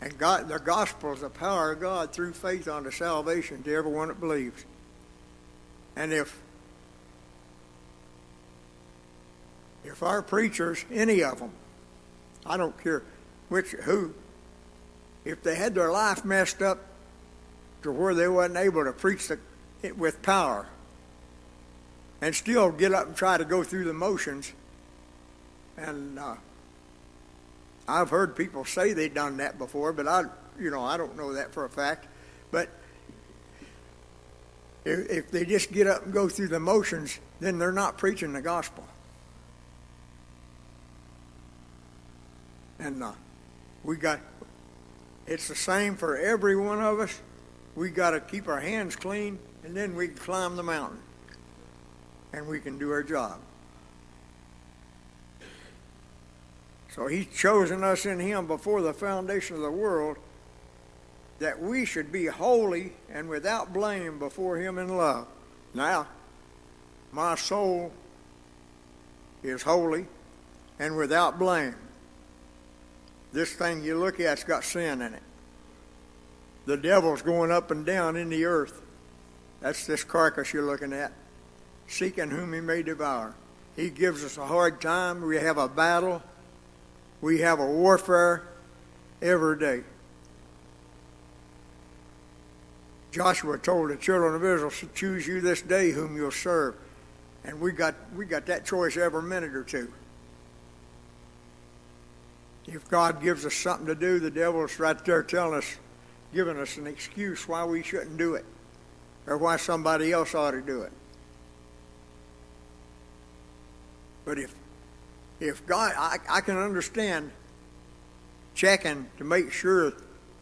and 0.01 0.19
God, 0.19 0.49
the 0.49 0.59
gospel 0.59 1.15
is 1.15 1.21
the 1.21 1.31
power 1.31 1.73
of 1.73 1.81
God 1.81 2.13
through 2.13 2.35
faith 2.35 2.69
unto 2.69 2.91
salvation 2.91 3.63
to 3.63 3.75
everyone 3.75 4.09
that 4.09 4.21
believes. 4.21 4.65
And 5.97 6.13
if 6.13 6.39
if 9.83 10.03
our 10.03 10.21
preachers, 10.23 10.85
any 10.91 11.23
of 11.23 11.39
them, 11.39 11.53
I 12.45 12.57
don't 12.57 12.77
care 12.83 13.03
which 13.49 13.71
who, 13.71 14.15
if 15.25 15.43
they 15.43 15.55
had 15.55 15.75
their 15.75 15.91
life 15.91 16.25
messed 16.25 16.63
up 16.63 16.79
to 17.83 17.93
where 17.93 18.15
they 18.15 18.29
wasn't 18.29 18.57
able 18.57 18.85
to 18.85 18.93
preach 18.93 19.29
the, 19.29 19.39
it 19.83 19.97
with 19.97 20.23
power, 20.23 20.67
and 22.21 22.35
still 22.35 22.71
get 22.71 22.93
up 22.93 23.07
and 23.09 23.17
try 23.17 23.37
to 23.37 23.45
go 23.45 23.63
through 23.63 23.85
the 23.85 23.93
motions, 23.93 24.53
and 25.77 26.19
uh, 26.19 26.37
I've 27.87 28.11
heard 28.11 28.37
people 28.37 28.65
say 28.65 28.93
they've 28.93 29.13
done 29.13 29.37
that 29.39 29.59
before, 29.59 29.93
but 29.93 30.09
I, 30.09 30.25
you 30.59 30.71
know, 30.71 30.83
I 30.83 30.97
don't 30.97 31.17
know 31.17 31.35
that 31.35 31.53
for 31.53 31.65
a 31.65 31.71
fact. 31.71 32.07
But 32.51 32.71
if, 34.85 35.11
if 35.11 35.31
they 35.31 35.45
just 35.45 35.73
get 35.73 35.87
up 35.87 36.05
and 36.05 36.13
go 36.13 36.29
through 36.29 36.49
the 36.49 36.61
motions, 36.61 37.19
then 37.41 37.59
they're 37.59 37.73
not 37.73 37.99
preaching 37.99 38.33
the 38.33 38.41
gospel. 38.41 38.87
And 42.79 43.03
uh, 43.03 43.13
we 43.85 43.97
got, 43.97 44.21
it's 45.27 45.49
the 45.49 45.55
same 45.55 45.97
for 45.97 46.17
every 46.17 46.57
one 46.57 46.81
of 46.81 47.01
us. 47.01 47.21
We 47.77 47.91
got 47.91 48.11
to 48.11 48.21
keep 48.21 48.49
our 48.49 48.61
hands 48.61 48.97
clean, 48.97 49.39
and 49.65 49.77
then 49.77 49.95
we 49.95 50.09
can 50.09 50.17
climb 50.17 50.57
the 50.57 50.63
mountain, 50.63 50.99
and 52.33 52.47
we 52.47 52.61
can 52.61 52.79
do 52.79 52.91
our 52.91 53.03
job. 53.03 53.39
So 56.91 57.09
he's 57.09 57.27
chosen 57.27 57.83
us 57.83 58.07
in 58.07 58.21
him 58.21 58.47
before 58.47 58.81
the 58.81 58.95
foundation 58.95 59.57
of 59.57 59.63
the 59.63 59.71
world 59.71 60.17
that 61.41 61.61
we 61.61 61.85
should 61.85 62.13
be 62.13 62.27
holy 62.27 62.93
and 63.11 63.29
without 63.29 63.73
blame 63.73 64.21
before 64.21 64.57
him 64.57 64.79
in 64.79 64.97
love. 64.97 65.27
Now, 65.75 66.07
my 67.11 67.35
soul 67.35 67.93
is 69.43 69.63
holy 69.63 70.07
and 70.79 70.97
without 70.97 71.39
blame. 71.39 71.75
This 73.35 73.53
thing 73.53 73.85
you 73.85 73.99
look 73.99 74.19
at's 74.19 74.45
got 74.45 74.65
sin 74.65 75.03
in 75.03 75.13
it. 75.13 75.23
The 76.65 76.79
devil's 76.79 77.21
going 77.21 77.51
up 77.51 77.71
and 77.71 77.85
down 77.85 78.17
in 78.17 78.31
the 78.31 78.47
earth. 78.47 78.81
That's 79.61 79.87
this 79.87 80.03
carcass 80.03 80.55
you're 80.55 80.63
looking 80.63 80.95
at, 80.95 81.13
seeking 81.87 82.31
whom 82.31 82.55
he 82.55 82.61
may 82.61 82.83
devour. 82.83 83.35
He 83.77 83.91
gives 83.91 84.25
us 84.25 84.39
a 84.39 84.47
hard 84.47 84.81
time. 84.81 85.21
We 85.21 85.37
have 85.37 85.59
a 85.59 85.69
battle 85.69 86.23
we 87.25 87.41
have 87.41 87.59
a 87.59 87.65
warfare 87.65 88.43
every 89.23 89.59
day. 89.59 89.83
Joshua 93.13 93.57
told 93.57 93.89
the 93.89 93.97
children 93.97 94.35
of 94.35 94.45
Israel, 94.45 94.71
choose 94.95 95.27
you 95.27 95.41
this 95.41 95.63
day 95.63 95.91
whom 95.91 96.17
you'll 96.17 96.31
serve. 96.31 96.75
And 97.43 97.63
we 97.63 97.73
got, 97.73 97.95
we 98.15 98.27
got 98.27 98.45
that 98.45 98.67
choice 98.67 98.99
every 98.99 99.23
minute 99.23 99.55
or 99.55 99.65
two. 99.65 99.91
If 102.67 102.89
God 102.89 103.23
gives 103.23 103.45
us 103.45 103.55
something 103.55 103.87
to 103.87 103.95
do, 103.95 104.19
the 104.19 104.31
devil's 104.31 104.79
right 104.79 105.03
there 105.05 105.23
telling 105.23 105.59
us, 105.59 105.77
giving 106.33 106.59
us 106.59 106.77
an 106.77 106.87
excuse 106.87 107.47
why 107.47 107.65
we 107.65 107.83
shouldn't 107.83 108.17
do 108.17 108.35
it 108.35 108.45
or 109.27 109.37
why 109.37 109.57
somebody 109.57 110.13
else 110.13 110.35
ought 110.35 110.53
to 110.53 110.63
do 110.63 110.83
it. 110.83 110.93
But 114.25 114.39
if 114.39 114.55
if 115.41 115.67
God, 115.67 115.93
I, 115.97 116.19
I 116.31 116.41
can 116.41 116.57
understand 116.57 117.31
checking 118.55 119.07
to 119.19 119.25
make 119.25 119.53
sure, 119.53 119.93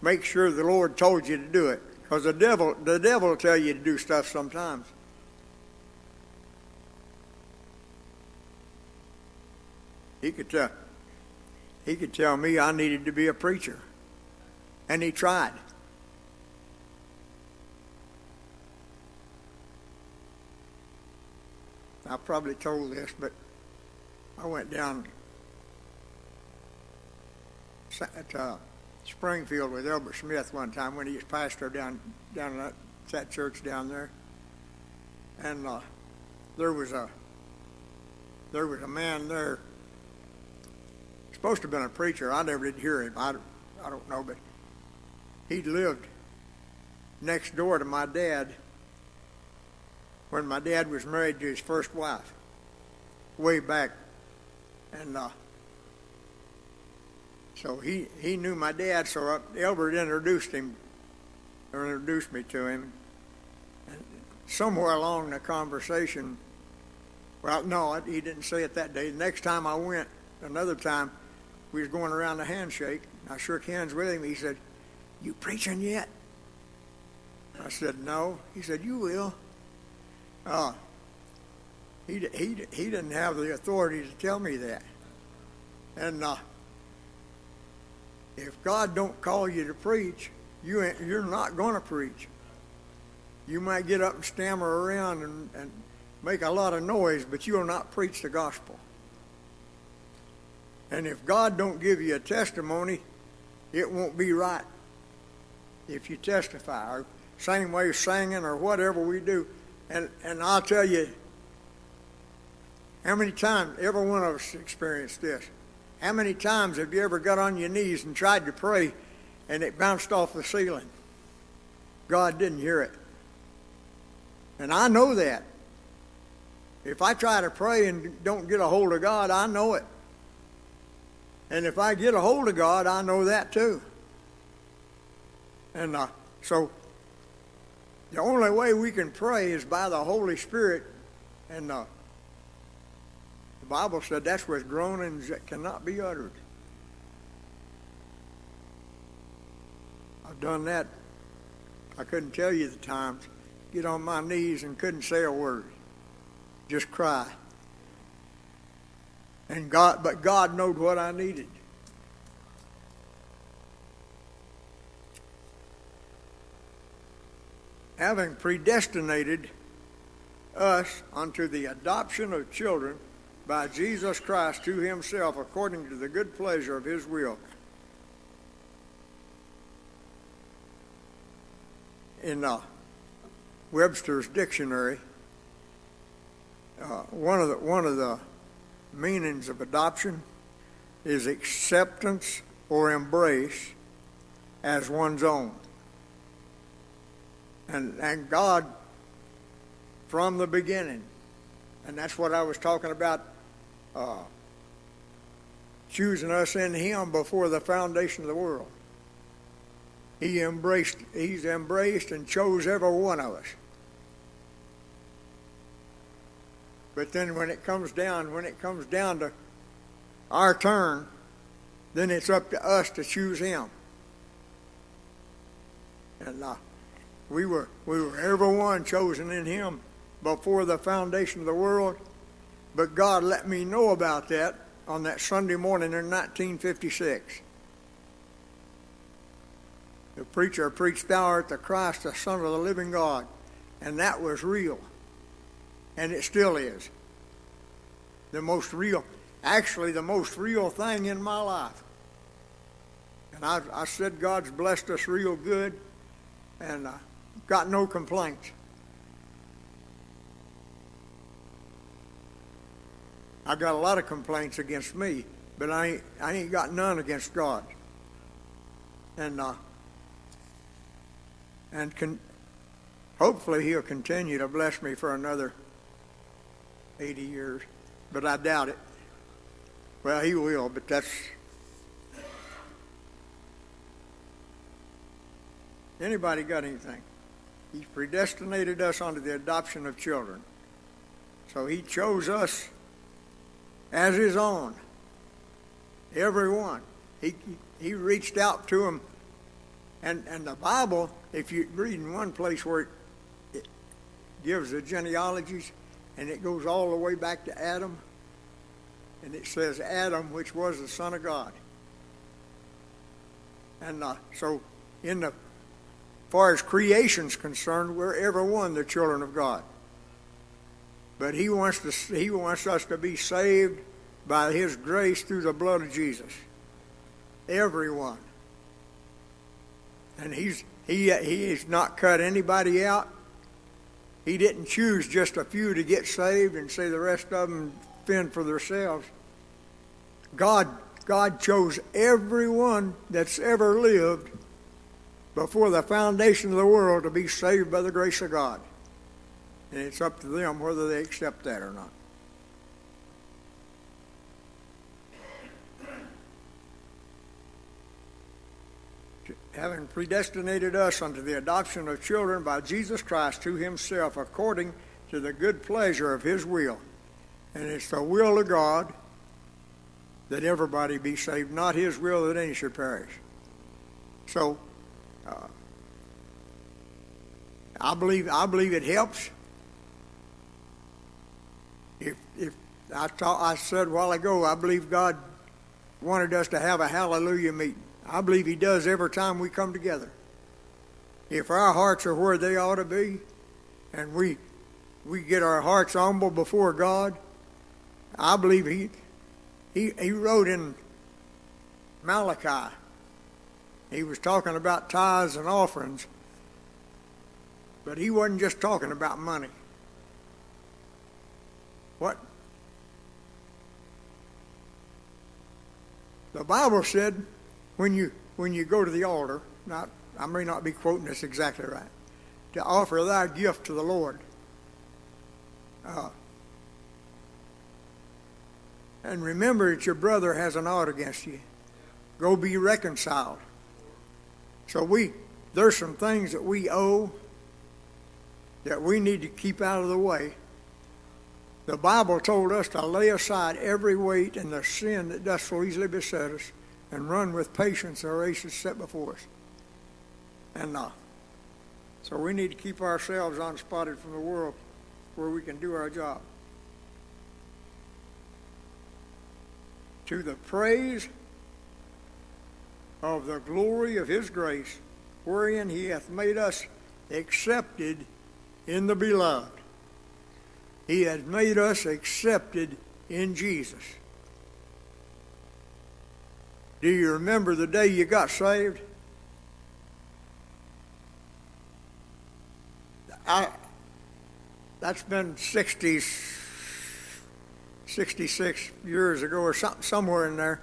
make 0.03 0.23
sure 0.23 0.51
the 0.51 0.63
Lord 0.63 0.97
told 0.97 1.27
you 1.27 1.39
to 1.39 1.47
do 1.47 1.69
it, 1.69 1.83
because 2.03 2.25
the 2.25 2.33
devil, 2.33 2.77
the 2.85 2.99
devil 2.99 3.31
will 3.31 3.37
tell 3.37 3.57
you 3.57 3.73
to 3.73 3.81
do 3.81 3.99
stuff 3.99 4.29
sometimes. 4.29 4.87
He 10.21 10.31
could 10.31 10.51
tell, 10.51 10.71
he 11.85 11.97
could 11.97 12.13
tell 12.13 12.37
me 12.37 12.59
I 12.59 12.73
needed 12.73 13.05
to 13.07 13.13
be 13.13 13.27
a 13.27 13.35
preacher, 13.35 13.81
and 14.89 15.03
he 15.03 15.13
tried. 15.13 15.53
I 22.09 22.17
probably 22.17 22.55
told 22.55 22.93
this, 22.93 23.11
but 23.19 23.33
I 24.37 24.47
went 24.47 24.71
down 24.71 25.07
at 28.01 28.35
uh, 28.35 28.57
Springfield 29.05 29.71
with 29.71 29.87
Elbert 29.87 30.17
Smith 30.17 30.53
one 30.53 30.71
time 30.71 30.97
when 30.97 31.07
he 31.07 31.15
was 31.15 31.25
pastor 31.25 31.69
down 31.69 32.01
down 32.35 32.59
that, 32.59 32.75
that 33.11 33.31
church 33.31 33.63
down 33.63 33.89
there, 33.89 34.11
and 35.43 35.67
uh, 35.67 35.81
there 36.57 36.73
was 36.73 36.93
a 36.93 37.09
there 38.53 38.67
was 38.67 38.83
a 38.83 38.89
man 38.89 39.29
there, 39.29 39.61
supposed 41.43 41.61
to 41.61 41.67
have 41.67 41.73
been 41.73 41.83
a 41.83 41.89
preacher. 41.89 42.33
I 42.33 42.45
never 42.45 42.71
did 42.71 42.81
hear 42.81 43.03
him. 43.03 43.15
I, 43.17 43.35
I 43.85 43.91
don't 43.91 44.09
know, 44.09 44.23
but 44.23 44.37
he 45.49 45.61
lived 45.61 46.07
next 47.21 47.57
door 47.57 47.81
to 47.81 47.85
my 47.85 48.07
dad 48.07 48.55
when 50.31 50.47
my 50.47 50.61
dad 50.61 50.89
was 50.89 51.05
married 51.05 51.41
to 51.41 51.47
his 51.47 51.59
first 51.59 51.93
wife, 51.97 52.33
way 53.39 53.59
back. 53.59 53.91
And 54.93 55.17
uh, 55.17 55.31
so 57.57 57.79
he, 57.79 58.07
he 58.21 58.37
knew 58.37 58.55
my 58.55 58.71
dad, 58.71 59.09
so 59.09 59.43
Elbert 59.59 59.97
introduced 59.97 60.53
him, 60.53 60.77
or 61.73 61.93
introduced 61.93 62.33
me 62.33 62.45
to 62.45 62.69
him. 62.69 62.93
And 63.89 64.05
somewhere 64.47 64.93
along 64.93 65.31
the 65.31 65.41
conversation, 65.41 66.39
well, 67.43 67.65
no, 67.65 67.95
he 67.95 68.21
didn't 68.21 68.45
say 68.45 68.63
it 68.63 68.75
that 68.75 68.95
day. 68.95 69.11
The 69.11 69.19
next 69.19 69.41
time 69.41 69.67
I 69.67 69.75
went, 69.75 70.07
another 70.41 70.77
time, 70.77 71.11
we 71.73 71.81
was 71.81 71.89
going 71.89 72.13
around 72.13 72.39
the 72.39 72.45
handshake. 72.45 73.03
I 73.29 73.37
shook 73.37 73.65
hands 73.65 73.95
with 73.95 74.09
him. 74.09 74.23
He 74.23 74.35
said, 74.35 74.57
"You 75.23 75.35
preaching 75.35 75.81
yet?" 75.81 76.09
I 77.63 77.69
said, 77.69 78.05
"No." 78.05 78.39
He 78.55 78.63
said, 78.63 78.85
"You 78.85 78.99
will." 78.99 79.35
Uh, 80.45 80.73
he 82.07 82.19
he 82.35 82.57
he 82.73 82.85
didn't 82.91 83.13
have 83.13 83.37
the 83.37 83.55
authority 83.55 84.03
to 84.03 84.11
tell 84.17 84.39
me 84.39 84.57
that, 84.57 84.83
and 85.97 86.23
uh, 86.23 86.37
if 88.37 88.63
God 88.63 88.95
don't 88.95 89.21
call 89.21 89.49
you 89.49 89.67
to 89.67 89.75
preach, 89.75 90.31
you 90.65 90.83
ain't, 90.83 91.01
you're 91.01 91.25
not 91.25 91.57
going 91.57 91.75
to 91.75 91.81
preach. 91.81 92.29
You 93.47 93.61
might 93.61 93.87
get 93.87 94.01
up 94.01 94.15
and 94.15 94.25
stammer 94.25 94.83
around 94.83 95.23
and, 95.23 95.51
and 95.55 95.71
make 96.23 96.43
a 96.43 96.51
lot 96.51 96.73
of 96.73 96.83
noise, 96.83 97.25
but 97.25 97.47
you 97.47 97.55
will 97.55 97.65
not 97.65 97.91
preach 97.91 98.23
the 98.23 98.29
gospel. 98.29 98.79
And 100.93 101.07
if 101.07 101.25
God 101.25 101.57
don't 101.57 101.81
give 101.81 102.03
you 102.03 102.17
a 102.17 102.21
testimony, 102.21 103.01
it 103.73 103.91
won't 103.91 104.17
be 104.17 104.33
right 104.33 104.65
if 105.89 106.11
you 106.11 106.19
testify 106.19 106.97
or 106.97 107.07
same 107.39 107.73
way 107.73 107.91
singing 107.93 108.45
or 108.45 108.57
whatever 108.59 109.03
we 109.03 109.19
do. 109.19 109.47
And 109.89 110.11
and 110.23 110.43
I'll 110.43 110.61
tell 110.61 110.85
you 110.85 111.09
how 113.05 113.17
many 113.17 113.33
times 113.33 113.79
every 113.81 114.07
one 114.07 114.23
of 114.23 114.35
us 114.35 114.55
experienced 114.55 115.23
this. 115.23 115.43
How 116.01 116.13
many 116.13 116.35
times 116.35 116.77
have 116.77 116.93
you 116.93 117.03
ever 117.03 117.19
got 117.19 117.39
on 117.39 117.57
your 117.57 117.71
knees 117.71 118.05
and 118.05 118.15
tried 118.15 118.45
to 118.45 118.53
pray 118.53 118.93
and 119.49 119.63
it 119.63 119.79
bounced 119.79 120.13
off 120.13 120.35
the 120.35 120.45
ceiling? 120.45 120.89
God 122.07 122.39
didn't 122.39 122.59
hear 122.59 122.83
it. 122.83 122.93
And 124.59 124.73
I 124.73 124.89
know 124.89 125.15
that. 125.15 125.43
If 126.85 127.01
I 127.01 127.15
try 127.15 127.41
to 127.41 127.49
pray 127.49 127.87
and 127.87 128.23
don't 128.25 128.47
get 128.47 128.61
a 128.61 128.67
hold 128.67 128.93
of 128.93 129.01
God, 129.01 129.31
I 129.31 129.47
know 129.47 129.75
it. 129.75 129.85
And 131.53 131.67
if 131.67 131.77
I 131.77 131.95
get 131.95 132.15
a 132.15 132.21
hold 132.21 132.49
of 132.49 132.57
God, 132.57 132.87
I 132.87 133.03
know 133.03 133.27
that 133.27 133.53
too. 133.53 133.83
And 135.75 135.95
uh, 135.95 136.07
so 136.41 136.71
the 138.11 138.23
only 138.23 138.51
way 138.51 138.73
we 138.73 138.91
can 138.91 139.11
pray 139.11 139.53
is 139.53 139.63
by 139.63 139.91
the 139.91 140.03
Holy 140.03 140.39
Spirit. 140.39 140.85
And 141.51 141.71
uh, 141.71 141.85
the 143.61 143.67
Bible 143.67 144.01
said 144.01 144.25
that's 144.25 144.49
with 144.49 144.67
groanings 144.67 145.29
that 145.29 145.47
cannot 145.47 145.85
be 145.85 146.01
uttered. 146.01 146.33
I've 150.27 150.41
done 150.41 150.65
that. 150.65 150.87
I 151.99 152.05
couldn't 152.05 152.33
tell 152.33 152.51
you 152.55 152.71
the 152.71 152.79
times. 152.79 153.29
Get 153.75 153.85
on 153.85 154.01
my 154.01 154.23
knees 154.23 154.63
and 154.63 154.79
couldn't 154.79 155.03
say 155.03 155.23
a 155.25 155.31
word 155.31 155.67
just 156.71 156.91
cry. 156.91 157.31
And 159.53 159.69
God, 159.69 160.03
but 160.03 160.23
God 160.23 160.57
knowed 160.57 160.79
what 160.79 160.99
I 160.99 161.13
needed. 161.13 161.47
Having 167.99 168.37
predestinated 168.37 169.51
us 170.57 171.03
unto 171.13 171.49
the 171.49 171.67
adoption 171.67 172.33
of 172.33 172.51
children 172.51 172.97
by 173.47 173.69
Jesus 173.69 174.19
Christ 174.21 174.65
to 174.65 174.79
himself 174.79 175.37
according 175.37 175.87
to 175.91 175.97
the 175.97 176.09
good 176.09 176.35
pleasure 176.35 176.79
of 176.79 176.87
his 176.87 177.07
will. 177.07 177.37
In 182.23 182.43
uh, 182.43 182.61
Webster's 183.71 184.29
dictionary, 184.29 184.99
uh, 186.81 187.03
one 187.11 187.43
of 187.43 187.51
the 187.51 187.59
one 187.59 187.85
of 187.85 187.97
the 187.97 188.19
meanings 188.93 189.49
of 189.49 189.61
adoption 189.61 190.23
is 191.05 191.27
acceptance 191.27 192.43
or 192.69 192.93
embrace 192.93 193.73
as 194.63 194.89
one's 194.89 195.23
own. 195.23 195.53
And 197.69 197.99
and 198.01 198.29
God 198.29 198.67
from 200.09 200.37
the 200.37 200.47
beginning, 200.47 201.03
and 201.87 201.97
that's 201.97 202.19
what 202.19 202.35
I 202.35 202.43
was 202.43 202.59
talking 202.59 202.91
about, 202.91 203.23
uh, 203.97 204.25
choosing 205.91 206.31
us 206.31 206.55
in 206.55 206.75
Him 206.75 207.11
before 207.11 207.49
the 207.49 207.61
foundation 207.61 208.25
of 208.25 208.29
the 208.29 208.35
world. 208.35 208.69
He 210.21 210.41
embraced, 210.41 210.99
He's 211.15 211.45
embraced 211.45 212.11
and 212.11 212.27
chose 212.27 212.67
every 212.67 212.93
one 212.93 213.21
of 213.21 213.35
us. 213.35 213.47
But 216.95 217.13
then 217.13 217.35
when 217.35 217.51
it 217.51 217.65
comes 217.65 217.93
down, 217.93 218.33
when 218.33 218.45
it 218.45 218.61
comes 218.61 218.87
down 218.87 219.21
to 219.21 219.33
our 220.31 220.55
turn, 220.55 221.07
then 221.95 222.11
it's 222.11 222.31
up 222.31 222.51
to 222.51 222.65
us 222.65 222.91
to 222.91 223.05
choose 223.05 223.39
him. 223.39 223.71
And 226.21 226.43
uh, 226.43 226.55
we 227.31 227.47
were 227.47 227.69
we 227.87 228.01
were 228.01 228.19
everyone 228.21 228.85
chosen 228.85 229.31
in 229.31 229.47
him 229.47 229.81
before 230.23 230.65
the 230.65 230.79
foundation 230.79 231.41
of 231.41 231.47
the 231.47 231.55
world. 231.55 231.97
But 232.75 232.95
God 232.95 233.23
let 233.25 233.49
me 233.49 233.65
know 233.65 233.91
about 233.91 234.29
that 234.29 234.57
on 234.87 235.03
that 235.03 235.21
Sunday 235.21 235.57
morning 235.57 235.93
in 235.93 236.11
1956. 236.11 237.41
The 240.17 240.25
preacher 240.25 240.69
preached, 240.71 241.09
Thou 241.09 241.25
art 241.25 241.49
the 241.49 241.57
Christ, 241.57 242.03
the 242.03 242.15
Son 242.15 242.37
of 242.37 242.43
the 242.43 242.59
living 242.59 242.91
God. 242.91 243.27
And 243.81 243.99
that 243.99 244.21
was 244.21 244.45
real 244.45 244.79
and 245.97 246.13
it 246.13 246.25
still 246.25 246.57
is. 246.57 246.89
The 248.33 248.43
most 248.43 248.73
real, 248.73 249.05
actually, 249.45 249.93
the 249.93 250.03
most 250.03 250.39
real 250.39 250.71
thing 250.71 251.07
in 251.07 251.23
my 251.23 251.41
life. 251.41 251.83
And 253.35 253.45
I, 253.45 253.61
I 253.73 253.85
said 253.85 254.21
God's 254.21 254.51
blessed 254.51 254.91
us 254.91 255.07
real 255.07 255.37
good, 255.37 255.79
and 256.61 256.87
uh, 256.87 256.93
got 257.47 257.69
no 257.69 257.87
complaints. 257.87 258.51
I 263.45 263.57
got 263.57 263.75
a 263.75 263.79
lot 263.79 263.99
of 263.99 264.07
complaints 264.07 264.59
against 264.59 264.95
me, 264.95 265.25
but 265.59 265.71
I 265.71 265.87
ain't, 265.87 266.03
I 266.21 266.33
ain't 266.35 266.53
got 266.53 266.73
none 266.73 266.99
against 266.99 267.35
God. 267.35 267.65
And 269.17 269.41
uh, 269.41 269.55
and 271.73 272.19
hopefully 273.19 273.65
He'll 273.65 273.83
continue 273.83 274.39
to 274.39 274.49
bless 274.49 274.81
me 274.81 274.95
for 274.95 275.15
another 275.15 275.53
80 277.01 277.23
years, 277.23 277.63
but 278.13 278.25
I 278.25 278.37
doubt 278.37 278.69
it. 278.69 278.79
Well, 280.03 280.21
he 280.21 280.35
will, 280.35 280.69
but 280.69 280.87
that's. 280.89 281.09
Anybody 286.01 286.43
got 286.43 286.65
anything? 286.65 287.01
He's 287.73 287.85
predestinated 287.95 288.81
us 288.81 289.01
unto 289.01 289.21
the 289.21 289.37
adoption 289.37 289.87
of 289.87 289.97
children. 289.97 290.43
So 291.53 291.67
he 291.67 291.83
chose 291.83 292.29
us 292.29 292.69
as 293.93 294.17
his 294.17 294.37
own. 294.37 294.75
Everyone. 296.15 296.83
He, 297.21 297.35
he 297.81 297.95
reached 297.95 298.37
out 298.37 298.69
to 298.69 298.83
them. 298.83 299.01
And, 300.03 300.25
and 300.27 300.45
the 300.45 300.57
Bible, 300.57 301.11
if 301.33 301.53
you 301.53 301.69
read 301.75 301.95
in 301.95 302.13
one 302.13 302.33
place 302.33 302.67
where 302.67 302.81
it, 302.81 302.89
it 303.55 303.69
gives 304.45 304.73
the 304.73 304.83
genealogies, 304.83 305.71
and 306.17 306.29
it 306.29 306.43
goes 306.43 306.67
all 306.67 306.91
the 306.91 306.97
way 306.97 307.15
back 307.15 307.45
to 307.47 307.59
Adam. 307.61 307.99
And 309.25 309.35
it 309.35 309.47
says 309.47 309.81
Adam, 309.81 310.33
which 310.33 310.55
was 310.55 310.81
the 310.81 310.89
Son 310.89 311.15
of 311.15 311.23
God. 311.23 311.53
And 313.81 314.03
uh, 314.03 314.17
so, 314.35 314.61
in 315.03 315.21
the 315.21 315.33
far 316.31 316.55
as 316.55 316.63
creation's 316.63 317.37
concerned, 317.37 317.97
we're 317.97 318.15
every 318.17 318.49
one 318.49 318.75
the 318.75 318.85
children 318.85 319.23
of 319.23 319.35
God. 319.35 319.63
But 321.19 321.35
He 321.35 321.49
wants 321.49 321.81
to, 321.81 322.17
He 322.17 322.31
wants 322.31 322.67
us 322.67 322.85
to 322.87 322.99
be 322.99 323.17
saved 323.17 323.81
by 324.27 324.53
His 324.53 324.77
grace 324.77 325.23
through 325.23 325.43
the 325.43 325.53
blood 325.53 325.83
of 325.83 325.93
Jesus. 325.93 326.33
Everyone. 327.49 328.19
And 330.19 330.33
He's 330.33 330.65
He 330.87 331.11
He 331.11 331.51
has 331.51 331.69
not 331.69 331.97
cut 331.97 332.21
anybody 332.21 332.85
out. 332.85 333.09
He 334.25 334.39
didn't 334.39 334.67
choose 334.67 335.09
just 335.09 335.37
a 335.37 335.45
few 335.45 335.75
to 335.75 335.83
get 335.83 336.07
saved 336.07 336.55
and 336.55 336.71
say 336.71 336.89
the 336.89 337.01
rest 337.01 337.33
of 337.33 337.51
them 337.51 337.73
fend 338.07 338.33
for 338.33 338.45
themselves. 338.45 339.07
God, 340.37 340.69
God 341.05 341.41
chose 341.41 341.81
everyone 341.95 342.95
that's 343.11 343.39
ever 343.39 343.81
lived 343.81 344.31
before 345.35 345.71
the 345.71 345.83
foundation 345.83 346.51
of 346.51 346.57
the 346.57 346.67
world 346.67 347.03
to 347.03 347.11
be 347.11 347.27
saved 347.27 347.71
by 347.71 347.81
the 347.81 347.91
grace 347.91 348.21
of 348.23 348.31
God. 348.31 348.61
And 349.73 349.81
it's 349.81 350.01
up 350.01 350.21
to 350.21 350.29
them 350.29 350.61
whether 350.61 350.89
they 350.89 351.01
accept 351.01 351.45
that 351.45 351.63
or 351.63 351.73
not. 351.73 351.91
Having 359.53 359.87
predestinated 359.87 360.75
us 360.75 361.03
unto 361.03 361.23
the 361.23 361.37
adoption 361.37 361.89
of 361.89 362.03
children 362.03 362.43
by 362.43 362.61
Jesus 362.61 363.03
Christ 363.03 363.43
to 363.43 363.55
himself 363.55 364.17
according 364.17 364.73
to 365.11 365.21
the 365.21 365.33
good 365.33 365.63
pleasure 365.63 366.15
of 366.15 366.23
his 366.23 366.47
will. 366.47 366.79
And 367.55 367.65
it's 367.65 367.91
the 367.91 368.03
will 368.03 368.39
of 368.39 368.49
God 368.49 368.93
that 370.31 370.43
everybody 370.43 370.97
be 370.97 371.17
saved, 371.17 371.53
not 371.53 371.75
his 371.75 371.99
will 371.99 372.27
that 372.27 372.39
any 372.39 372.55
should 372.55 372.75
perish. 372.75 373.11
So, 374.27 374.57
uh, 375.27 375.47
I 377.79 377.95
believe 377.95 378.29
I 378.29 378.47
believe 378.47 378.73
it 378.73 378.85
helps. 378.85 379.29
If 382.01 382.17
if 382.39 382.55
I 382.95 383.09
thought 383.09 383.43
I 383.43 383.57
said 383.57 383.89
a 383.89 383.91
while 383.91 384.13
ago, 384.13 384.45
I 384.45 384.55
believe 384.55 384.89
God 384.89 385.17
wanted 386.01 386.33
us 386.33 386.49
to 386.49 386.59
have 386.59 386.81
a 386.81 386.89
hallelujah 386.89 387.53
meeting. 387.53 387.83
I 388.13 388.21
believe 388.21 388.45
He 388.45 388.57
does 388.57 388.87
every 388.87 389.09
time 389.09 389.39
we 389.39 389.49
come 389.49 389.73
together. 389.73 390.11
If 391.31 391.49
our 391.49 391.73
hearts 391.73 392.05
are 392.05 392.15
where 392.15 392.37
they 392.37 392.57
ought 392.57 392.75
to 392.75 392.85
be, 392.85 393.19
and 393.93 394.13
we 394.15 394.37
we 395.05 395.23
get 395.23 395.43
our 395.43 395.63
hearts 395.63 395.95
humble 395.95 396.31
before 396.31 396.75
God, 396.75 397.17
I 398.19 398.37
believe 398.37 398.67
He 398.67 398.91
He, 399.73 399.93
he 399.99 400.13
wrote 400.13 400.47
in 400.47 400.75
Malachi. 402.03 402.75
He 403.91 404.03
was 404.03 404.19
talking 404.19 404.57
about 404.57 404.91
tithes 404.91 405.37
and 405.37 405.49
offerings, 405.49 406.07
but 407.85 407.97
he 407.97 408.11
wasn't 408.11 408.41
just 408.41 408.61
talking 408.61 408.93
about 408.93 409.19
money. 409.19 409.49
What? 411.99 412.19
The 416.33 416.45
Bible 416.45 416.83
said 416.83 417.25
when 417.77 417.95
you 417.95 418.13
when 418.37 418.53
you 418.53 418.65
go 418.65 418.85
to 418.85 418.91
the 418.91 419.05
altar, 419.05 419.43
not 419.67 419.89
I 420.19 420.27
may 420.27 420.45
not 420.45 420.65
be 420.65 420.73
quoting 420.73 421.07
this 421.07 421.23
exactly 421.23 421.67
right, 421.67 421.89
to 422.55 422.63
offer 422.63 423.03
thy 423.05 423.27
gift 423.27 423.67
to 423.67 423.73
the 423.73 423.83
Lord. 423.83 424.21
Uh, 425.85 426.11
and 429.05 429.23
remember 429.23 429.75
that 429.75 429.85
your 429.85 429.95
brother 429.95 430.35
has 430.35 430.55
an 430.55 430.67
ought 430.67 430.89
against 430.89 431.27
you. 431.27 431.41
Go 432.19 432.37
be 432.37 432.57
reconciled. 432.57 433.39
So 434.69 434.85
we 434.85 435.13
there's 435.55 435.77
some 435.77 435.97
things 435.97 436.33
that 436.33 436.43
we 436.43 436.71
owe 436.71 437.11
that 438.65 438.81
we 438.81 439.01
need 439.01 439.23
to 439.23 439.29
keep 439.29 439.61
out 439.61 439.83
of 439.83 439.89
the 439.89 439.99
way. 439.99 440.35
The 441.67 441.77
Bible 441.77 442.21
told 442.21 442.53
us 442.53 442.69
to 442.69 442.85
lay 442.85 443.09
aside 443.09 443.57
every 443.57 443.97
weight 443.97 444.37
and 444.37 444.53
the 444.53 444.65
sin 444.65 445.09
that 445.09 445.25
does 445.25 445.43
so 445.43 445.63
easily 445.63 445.89
beset 445.89 446.31
us 446.31 446.53
and 446.93 447.09
run 447.09 447.33
with 447.33 447.53
patience 447.55 448.05
our 448.05 448.19
race 448.19 448.45
is 448.45 448.53
set 448.53 448.79
before 448.79 449.15
us. 449.15 449.27
And 450.55 450.77
uh, 450.77 450.91
so 452.03 452.19
we 452.19 452.35
need 452.35 452.51
to 452.51 452.57
keep 452.57 452.83
ourselves 452.83 453.39
unspotted 453.39 453.99
from 453.99 454.13
the 454.13 454.21
world 454.21 454.55
where 455.17 455.31
we 455.31 455.41
can 455.43 455.59
do 455.59 455.75
our 455.75 455.89
job. 455.89 456.21
To 460.07 460.23
the 460.23 460.35
praise 460.35 461.09
of 463.03 463.27
the 463.27 463.39
glory 463.41 463.97
of 463.97 464.09
his 464.09 464.29
grace, 464.29 464.79
wherein 465.25 465.71
he 465.71 465.87
hath 465.87 466.11
made 466.11 466.37
us 466.37 466.67
accepted 467.11 468.05
in 468.67 468.87
the 468.87 468.95
beloved. 468.95 469.53
He 470.87 471.03
has 471.03 471.23
made 471.25 471.57
us 471.57 471.87
accepted 471.87 472.77
in 473.09 473.35
Jesus. 473.35 473.83
Do 476.83 476.91
you 476.91 477.13
remember 477.13 477.55
the 477.55 477.69
day 477.69 477.87
you 477.87 478.05
got 478.05 478.29
saved? 478.29 478.81
I, 483.25 483.49
that's 484.81 485.05
been 485.05 485.37
60, 485.37 486.01
66 487.87 488.71
years 488.85 489.23
ago 489.23 489.39
or 489.39 489.55
something, 489.55 489.81
somewhere 489.81 490.27
in 490.27 490.37
there. 490.37 490.61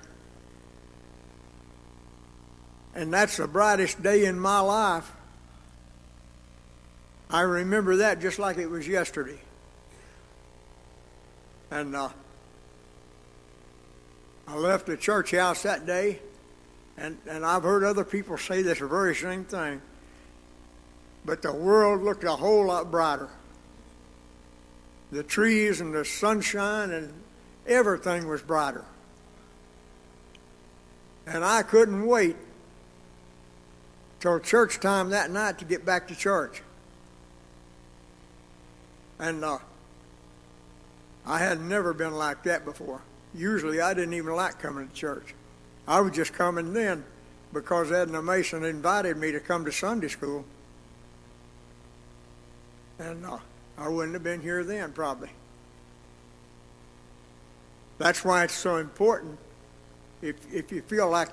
And 2.94 3.14
that's 3.14 3.38
the 3.38 3.48
brightest 3.48 4.04
day 4.04 4.26
in 4.26 4.38
my 4.38 4.60
life. 4.60 5.10
I 7.30 7.42
remember 7.42 7.96
that 7.98 8.20
just 8.20 8.40
like 8.40 8.58
it 8.58 8.68
was 8.68 8.86
yesterday. 8.86 9.40
And 11.72 11.96
uh, 11.96 12.10
I 14.50 14.56
left 14.56 14.88
the 14.88 14.98
church 14.98 15.30
house 15.30 15.62
that 15.62 15.86
day, 15.86 16.20
and, 16.98 17.20
and 17.30 17.46
I've 17.46 17.62
heard 17.62 17.84
other 17.84 18.04
people 18.04 18.36
say 18.36 18.64
this 18.64 18.80
very 18.80 19.16
same 19.16 19.46
thing. 19.46 19.80
But 21.24 21.44
the 21.44 21.54
world 21.54 22.02
looked 22.02 22.24
a 22.24 22.32
whole 22.32 22.66
lot 22.66 22.90
brighter. 22.90 23.30
The 25.12 25.22
trees 25.22 25.82
and 25.82 25.94
the 25.94 26.04
sunshine 26.04 26.90
and 26.90 27.14
everything 27.68 28.28
was 28.28 28.42
brighter. 28.42 28.86
And 31.28 31.46
I 31.46 31.62
couldn't 31.62 32.08
wait 32.08 32.36
till 34.20 34.40
church 34.40 34.80
time 34.80 35.12
that 35.12 35.30
night 35.30 35.60
to 35.60 35.66
get 35.66 35.86
back 35.86 36.08
to 36.08 36.16
church. 36.16 36.64
And 39.20 39.46
uh, 39.46 39.60
I 41.24 41.38
had 41.38 41.62
never 41.62 41.94
been 41.94 42.16
like 42.16 42.42
that 42.44 42.66
before 42.66 43.02
usually 43.34 43.82
I 43.82 43.94
didn't 43.94 44.14
even 44.14 44.36
like 44.36 44.60
coming 44.60 44.88
to 44.88 44.94
church. 44.94 45.36
I 45.88 46.02
was 46.02 46.12
just 46.12 46.34
coming 46.34 46.74
then 46.74 47.04
because 47.52 47.92
Edna 47.92 48.22
Mason 48.22 48.64
invited 48.64 49.18
me 49.18 49.32
to 49.32 49.40
come 49.40 49.66
to 49.66 49.72
Sunday 49.72 50.08
school. 50.08 50.46
And 53.00 53.26
uh, 53.26 53.40
I 53.78 53.88
wouldn't 53.88 54.14
have 54.14 54.24
been 54.24 54.42
here 54.42 54.64
then, 54.64 54.92
probably. 54.92 55.30
That's 57.98 58.24
why 58.24 58.44
it's 58.44 58.54
so 58.54 58.78
important. 58.78 59.38
If, 60.22 60.36
if 60.54 60.72
you 60.72 60.82
feel 60.82 61.10
like 61.10 61.30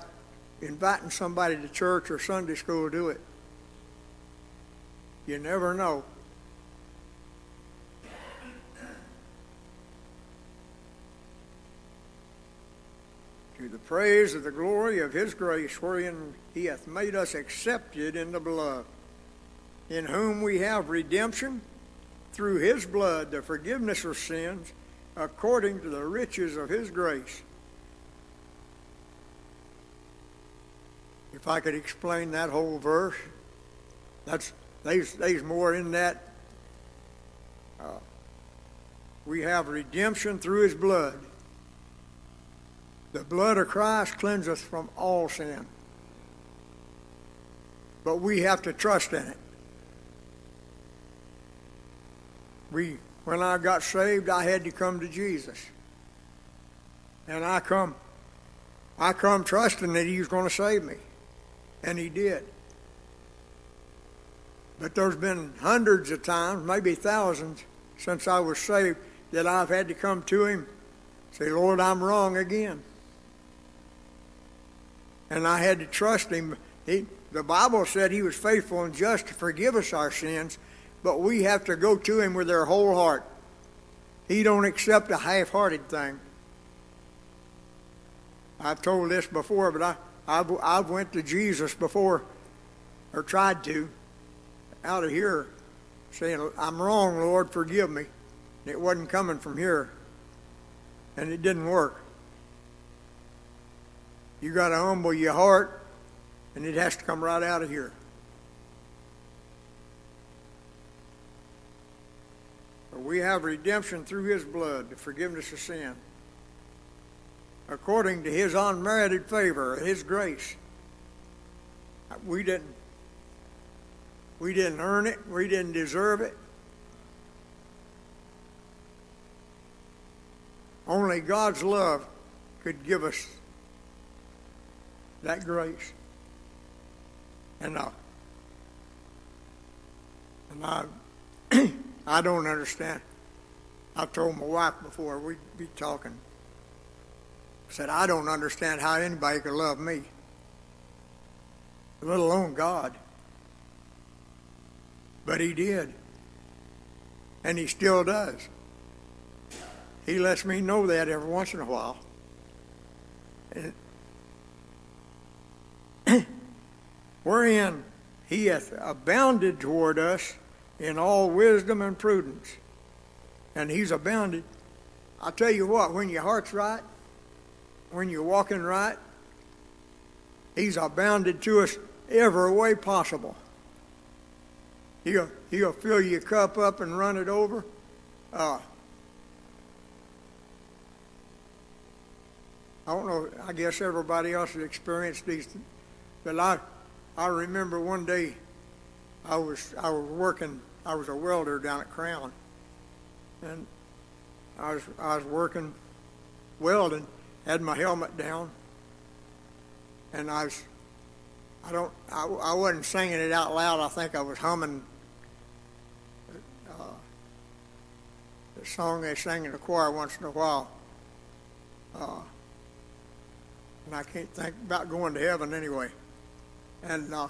inviting 0.61 1.09
somebody 1.09 1.55
to 1.55 1.67
church 1.67 2.09
or 2.09 2.19
Sunday 2.19 2.55
school, 2.55 2.89
do 2.89 3.09
it. 3.09 3.21
You 5.25 5.39
never 5.39 5.73
know. 5.73 6.03
To 13.57 13.67
the 13.67 13.79
praise 13.79 14.35
of 14.35 14.43
the 14.43 14.51
glory 14.51 14.99
of 14.99 15.13
his 15.13 15.33
grace, 15.33 15.81
wherein 15.81 16.35
he 16.53 16.65
hath 16.65 16.87
made 16.87 17.15
us 17.15 17.33
accepted 17.33 18.15
in 18.15 18.31
the 18.31 18.39
beloved, 18.39 18.85
in 19.89 20.05
whom 20.05 20.43
we 20.43 20.59
have 20.59 20.89
redemption 20.89 21.61
through 22.33 22.59
his 22.59 22.85
blood, 22.85 23.31
the 23.31 23.41
forgiveness 23.41 24.05
of 24.05 24.15
sins, 24.15 24.71
according 25.15 25.81
to 25.81 25.89
the 25.89 26.03
riches 26.03 26.55
of 26.55 26.69
his 26.69 26.91
grace. 26.91 27.41
If 31.33 31.47
I 31.47 31.59
could 31.59 31.73
explain 31.73 32.31
that 32.31 32.51
whole 32.51 32.77
verse, 32.77 33.15
that's 34.25 34.53
there's, 34.83 35.13
there's 35.13 35.43
more 35.43 35.73
in 35.73 35.91
that. 35.91 36.23
Uh, 37.79 37.99
we 39.25 39.41
have 39.41 39.67
redemption 39.67 40.37
through 40.37 40.63
his 40.63 40.75
blood 40.75 41.19
the 43.17 43.23
blood 43.23 43.57
of 43.57 43.67
Christ 43.67 44.19
cleanses 44.19 44.61
from 44.61 44.89
all 44.95 45.27
sin. 45.27 45.65
But 48.03 48.17
we 48.17 48.41
have 48.41 48.61
to 48.61 48.73
trust 48.73 49.11
in 49.11 49.25
it. 49.25 49.37
We, 52.71 52.97
when 53.25 53.41
I 53.41 53.57
got 53.57 53.81
saved, 53.81 54.29
I 54.29 54.43
had 54.43 54.63
to 54.65 54.71
come 54.71 54.99
to 54.99 55.07
Jesus. 55.07 55.65
And 57.27 57.43
I 57.43 57.59
come, 57.59 57.95
I 58.99 59.13
come 59.13 59.43
trusting 59.43 59.91
that 59.93 60.05
He 60.05 60.19
was 60.19 60.27
going 60.27 60.47
to 60.47 60.53
save 60.53 60.83
me. 60.83 60.95
And 61.83 61.97
He 61.97 62.09
did. 62.09 62.45
But 64.79 64.93
there's 64.93 65.15
been 65.15 65.53
hundreds 65.59 66.11
of 66.11 66.21
times, 66.21 66.67
maybe 66.67 66.93
thousands, 66.93 67.63
since 67.97 68.27
I 68.27 68.39
was 68.39 68.59
saved, 68.59 68.97
that 69.31 69.47
I've 69.47 69.69
had 69.69 69.87
to 69.87 69.95
come 69.95 70.21
to 70.23 70.45
Him, 70.45 70.67
say, 71.31 71.49
Lord, 71.49 71.79
I'm 71.79 72.03
wrong 72.03 72.37
again 72.37 72.83
and 75.29 75.47
I 75.47 75.59
had 75.59 75.79
to 75.79 75.85
trust 75.85 76.29
him. 76.29 76.57
He, 76.85 77.05
the 77.31 77.43
Bible 77.43 77.85
said 77.85 78.11
he 78.11 78.21
was 78.21 78.35
faithful 78.35 78.83
and 78.83 78.93
just 78.95 79.27
to 79.27 79.33
forgive 79.33 79.75
us 79.75 79.93
our 79.93 80.11
sins, 80.11 80.57
but 81.03 81.19
we 81.19 81.43
have 81.43 81.65
to 81.65 81.75
go 81.75 81.97
to 81.97 82.21
him 82.21 82.33
with 82.33 82.49
our 82.49 82.65
whole 82.65 82.95
heart. 82.95 83.25
He 84.27 84.43
don't 84.43 84.65
accept 84.65 85.11
a 85.11 85.17
half-hearted 85.17 85.89
thing. 85.89 86.19
I've 88.59 88.81
told 88.81 89.11
this 89.11 89.27
before, 89.27 89.71
but 89.71 89.81
I, 89.81 89.95
I've, 90.27 90.51
I've 90.63 90.89
went 90.89 91.13
to 91.13 91.23
Jesus 91.23 91.73
before, 91.73 92.23
or 93.13 93.23
tried 93.23 93.63
to, 93.65 93.89
out 94.83 95.03
of 95.03 95.11
here, 95.11 95.47
saying, 96.11 96.49
I'm 96.57 96.81
wrong, 96.81 97.17
Lord, 97.17 97.51
forgive 97.51 97.89
me. 97.89 98.05
It 98.65 98.79
wasn't 98.79 99.09
coming 99.09 99.39
from 99.39 99.57
here. 99.57 99.91
And 101.15 101.31
it 101.31 101.41
didn't 101.41 101.67
work. 101.67 102.01
You 104.41 104.53
got 104.53 104.69
to 104.69 104.77
humble 104.77 105.13
your 105.13 105.33
heart, 105.33 105.81
and 106.55 106.65
it 106.65 106.75
has 106.75 106.95
to 106.97 107.03
come 107.03 107.23
right 107.23 107.41
out 107.41 107.63
of 107.63 107.69
here. 107.69 107.91
We 112.93 113.19
have 113.19 113.43
redemption 113.43 114.05
through 114.05 114.25
his 114.25 114.43
blood, 114.43 114.89
the 114.89 114.95
forgiveness 114.95 115.51
of 115.53 115.59
sin, 115.59 115.95
according 117.69 118.23
to 118.23 118.31
his 118.31 118.53
unmerited 118.53 119.29
favor, 119.29 119.75
his 119.77 120.03
grace. 120.03 120.55
We 122.25 122.43
didn't 122.43 122.75
we 124.39 124.53
didn't 124.53 124.79
earn 124.79 125.07
it, 125.07 125.19
we 125.27 125.47
didn't 125.47 125.71
deserve 125.73 126.21
it. 126.21 126.37
Only 130.87 131.19
God's 131.19 131.63
love 131.63 132.05
could 132.63 132.85
give 132.85 133.03
us 133.03 133.27
that 135.27 135.43
grace. 135.43 135.91
And, 137.59 137.77
uh, 137.77 137.89
and 140.51 140.65
I, 140.65 140.85
I 142.07 142.21
don't 142.21 142.47
understand. 142.47 143.01
I've 143.95 144.13
told 144.13 144.37
my 144.37 144.45
wife 144.45 144.73
before 144.81 145.19
we'd 145.19 145.37
be 145.57 145.67
talking. 145.75 146.13
I 147.69 147.73
said, 147.73 147.89
I 147.89 148.07
don't 148.07 148.29
understand 148.29 148.79
how 148.79 148.95
anybody 148.95 149.41
could 149.41 149.51
love 149.51 149.79
me, 149.79 150.03
let 152.01 152.19
alone 152.19 152.53
God. 152.53 152.95
But 155.25 155.41
He 155.41 155.53
did. 155.53 155.93
And 157.43 157.57
He 157.57 157.67
still 157.67 158.05
does. 158.05 158.47
He 160.05 160.19
lets 160.19 160.45
me 160.45 160.61
know 160.61 160.87
that 160.87 161.09
every 161.09 161.29
once 161.29 161.53
in 161.53 161.59
a 161.59 161.65
while. 161.65 161.97
And 163.51 163.73
wherein 167.27 167.83
He 168.29 168.45
hath 168.45 168.73
abounded 168.79 169.59
toward 169.59 169.99
us 169.99 170.35
in 170.79 170.97
all 170.97 171.29
wisdom 171.29 171.81
and 171.81 171.99
prudence. 171.99 172.55
And 173.53 173.69
He's 173.69 173.91
abounded. 173.91 174.45
I 175.21 175.31
tell 175.31 175.51
you 175.51 175.67
what, 175.67 175.93
when 175.93 176.07
your 176.07 176.21
heart's 176.21 176.53
right, 176.53 176.81
when 177.91 178.09
you're 178.09 178.23
walking 178.23 178.61
right, 178.61 178.95
He's 180.55 180.77
abounded 180.77 181.41
to 181.41 181.59
us 181.61 181.77
every 182.09 182.49
way 182.51 182.75
possible. 182.75 183.35
He'll, 185.03 185.29
he'll 185.51 185.73
fill 185.73 186.01
your 186.01 186.21
cup 186.21 186.57
up 186.57 186.79
and 186.79 186.97
run 186.97 187.17
it 187.17 187.27
over. 187.27 187.65
Uh, 188.31 188.59
I 192.87 192.93
don't 192.93 193.05
know, 193.05 193.29
I 193.45 193.51
guess 193.51 193.81
everybody 193.81 194.31
else 194.31 194.53
has 194.53 194.63
experienced 194.63 195.25
these, 195.25 195.49
but 196.23 196.39
I, 196.39 196.59
I 197.17 197.27
remember 197.27 197.79
one 197.79 198.05
day 198.05 198.35
I 199.25 199.37
was, 199.37 199.73
I 199.79 199.89
was 199.89 200.05
working, 200.09 200.61
I 200.85 200.95
was 200.95 201.09
a 201.09 201.15
welder 201.15 201.59
down 201.59 201.81
at 201.81 201.89
Crown, 201.89 202.31
and 203.41 203.65
I 204.59 204.75
was, 204.75 204.83
I 204.99 205.15
was 205.17 205.25
working 205.25 205.73
welding, 206.59 207.07
had 207.45 207.61
my 207.61 207.75
helmet 207.75 208.15
down, 208.17 208.51
and 210.13 210.29
I 210.29 210.45
was, 210.45 210.63
I 211.65 211.71
don't, 211.71 211.91
I, 212.11 212.25
I 212.25 212.53
wasn't 212.53 212.85
singing 212.85 213.19
it 213.19 213.31
out 213.31 213.53
loud. 213.53 213.79
I 213.79 213.87
think 213.87 214.15
I 214.15 214.21
was 214.21 214.37
humming 214.37 214.83
the 218.59 218.65
song 218.65 219.01
they 219.01 219.15
sang 219.15 219.45
in 219.45 219.51
the 219.51 219.57
choir 219.57 219.91
once 219.91 220.17
in 220.17 220.25
a 220.25 220.31
while. 220.31 220.69
Uh, 221.95 222.21
and 223.85 223.95
I 223.95 224.03
can't 224.03 224.29
think 224.33 224.55
about 224.65 224.89
going 224.89 225.13
to 225.13 225.19
heaven 225.19 225.53
anyway. 225.53 225.89
And 226.83 227.13
uh, 227.13 227.27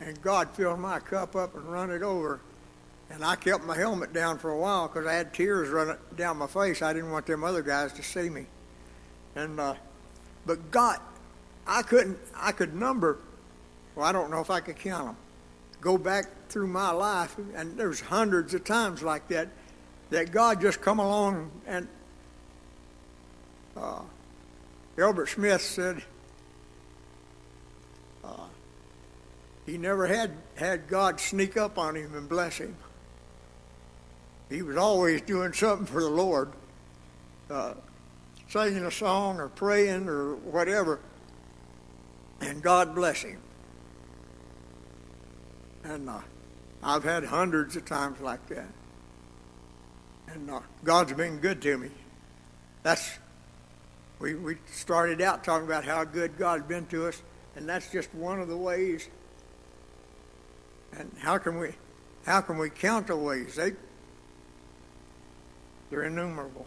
and 0.00 0.20
God 0.22 0.50
filled 0.50 0.80
my 0.80 0.98
cup 0.98 1.36
up 1.36 1.54
and 1.54 1.64
run 1.64 1.90
it 1.90 2.02
over. 2.02 2.40
And 3.10 3.24
I 3.24 3.36
kept 3.36 3.64
my 3.64 3.76
helmet 3.76 4.12
down 4.12 4.38
for 4.38 4.50
a 4.50 4.58
while 4.58 4.88
because 4.88 5.06
I 5.06 5.12
had 5.12 5.34
tears 5.34 5.68
running 5.68 5.96
down 6.16 6.38
my 6.38 6.46
face. 6.46 6.82
I 6.82 6.92
didn't 6.92 7.10
want 7.10 7.26
them 7.26 7.44
other 7.44 7.62
guys 7.62 7.92
to 7.94 8.02
see 8.02 8.28
me. 8.28 8.46
And 9.34 9.60
uh, 9.60 9.74
but 10.46 10.70
God, 10.70 10.98
I 11.66 11.82
couldn't. 11.82 12.18
I 12.34 12.52
could 12.52 12.74
number. 12.74 13.18
Well, 13.94 14.06
I 14.06 14.12
don't 14.12 14.30
know 14.30 14.40
if 14.40 14.50
I 14.50 14.60
could 14.60 14.78
count 14.78 15.06
them. 15.06 15.16
Go 15.80 15.98
back 15.98 16.26
through 16.48 16.68
my 16.68 16.90
life, 16.90 17.36
and 17.54 17.76
there's 17.76 18.00
hundreds 18.00 18.54
of 18.54 18.64
times 18.64 19.02
like 19.02 19.28
that 19.28 19.48
that 20.12 20.30
God 20.30 20.60
just 20.60 20.80
come 20.80 20.98
along 20.98 21.50
and 21.66 21.88
uh, 23.76 24.00
Albert 24.98 25.30
Smith 25.30 25.62
said 25.62 26.02
he 29.72 29.78
never 29.78 30.06
had 30.06 30.32
had 30.56 30.86
God 30.86 31.18
sneak 31.18 31.56
up 31.56 31.78
on 31.78 31.96
him 31.96 32.14
and 32.14 32.28
bless 32.28 32.58
him. 32.58 32.76
He 34.50 34.60
was 34.60 34.76
always 34.76 35.22
doing 35.22 35.54
something 35.54 35.86
for 35.86 36.02
the 36.02 36.10
Lord, 36.10 36.52
uh, 37.48 37.72
singing 38.50 38.84
a 38.84 38.90
song 38.90 39.40
or 39.40 39.48
praying 39.48 40.10
or 40.10 40.34
whatever, 40.34 41.00
and 42.42 42.62
God 42.62 42.94
bless 42.94 43.22
him. 43.22 43.38
And 45.84 46.06
uh, 46.06 46.20
I've 46.82 47.04
had 47.04 47.24
hundreds 47.24 47.74
of 47.74 47.86
times 47.86 48.20
like 48.20 48.46
that. 48.48 48.68
And 50.28 50.50
uh, 50.50 50.60
God's 50.84 51.14
been 51.14 51.38
good 51.38 51.62
to 51.62 51.78
me. 51.78 51.88
That's 52.82 53.10
we 54.18 54.34
we 54.34 54.58
started 54.70 55.22
out 55.22 55.44
talking 55.44 55.66
about 55.66 55.86
how 55.86 56.04
good 56.04 56.36
God's 56.36 56.66
been 56.66 56.84
to 56.88 57.08
us, 57.08 57.22
and 57.56 57.66
that's 57.66 57.90
just 57.90 58.14
one 58.14 58.38
of 58.38 58.48
the 58.48 58.56
ways. 58.58 59.08
And 60.98 61.10
how 61.18 61.38
can 61.38 61.58
we 61.58 61.70
how 62.26 62.40
can 62.40 62.58
we 62.58 62.70
count 62.70 63.06
the 63.08 63.16
ways? 63.16 63.56
They 63.56 63.72
they're 65.90 66.04
innumerable. 66.04 66.66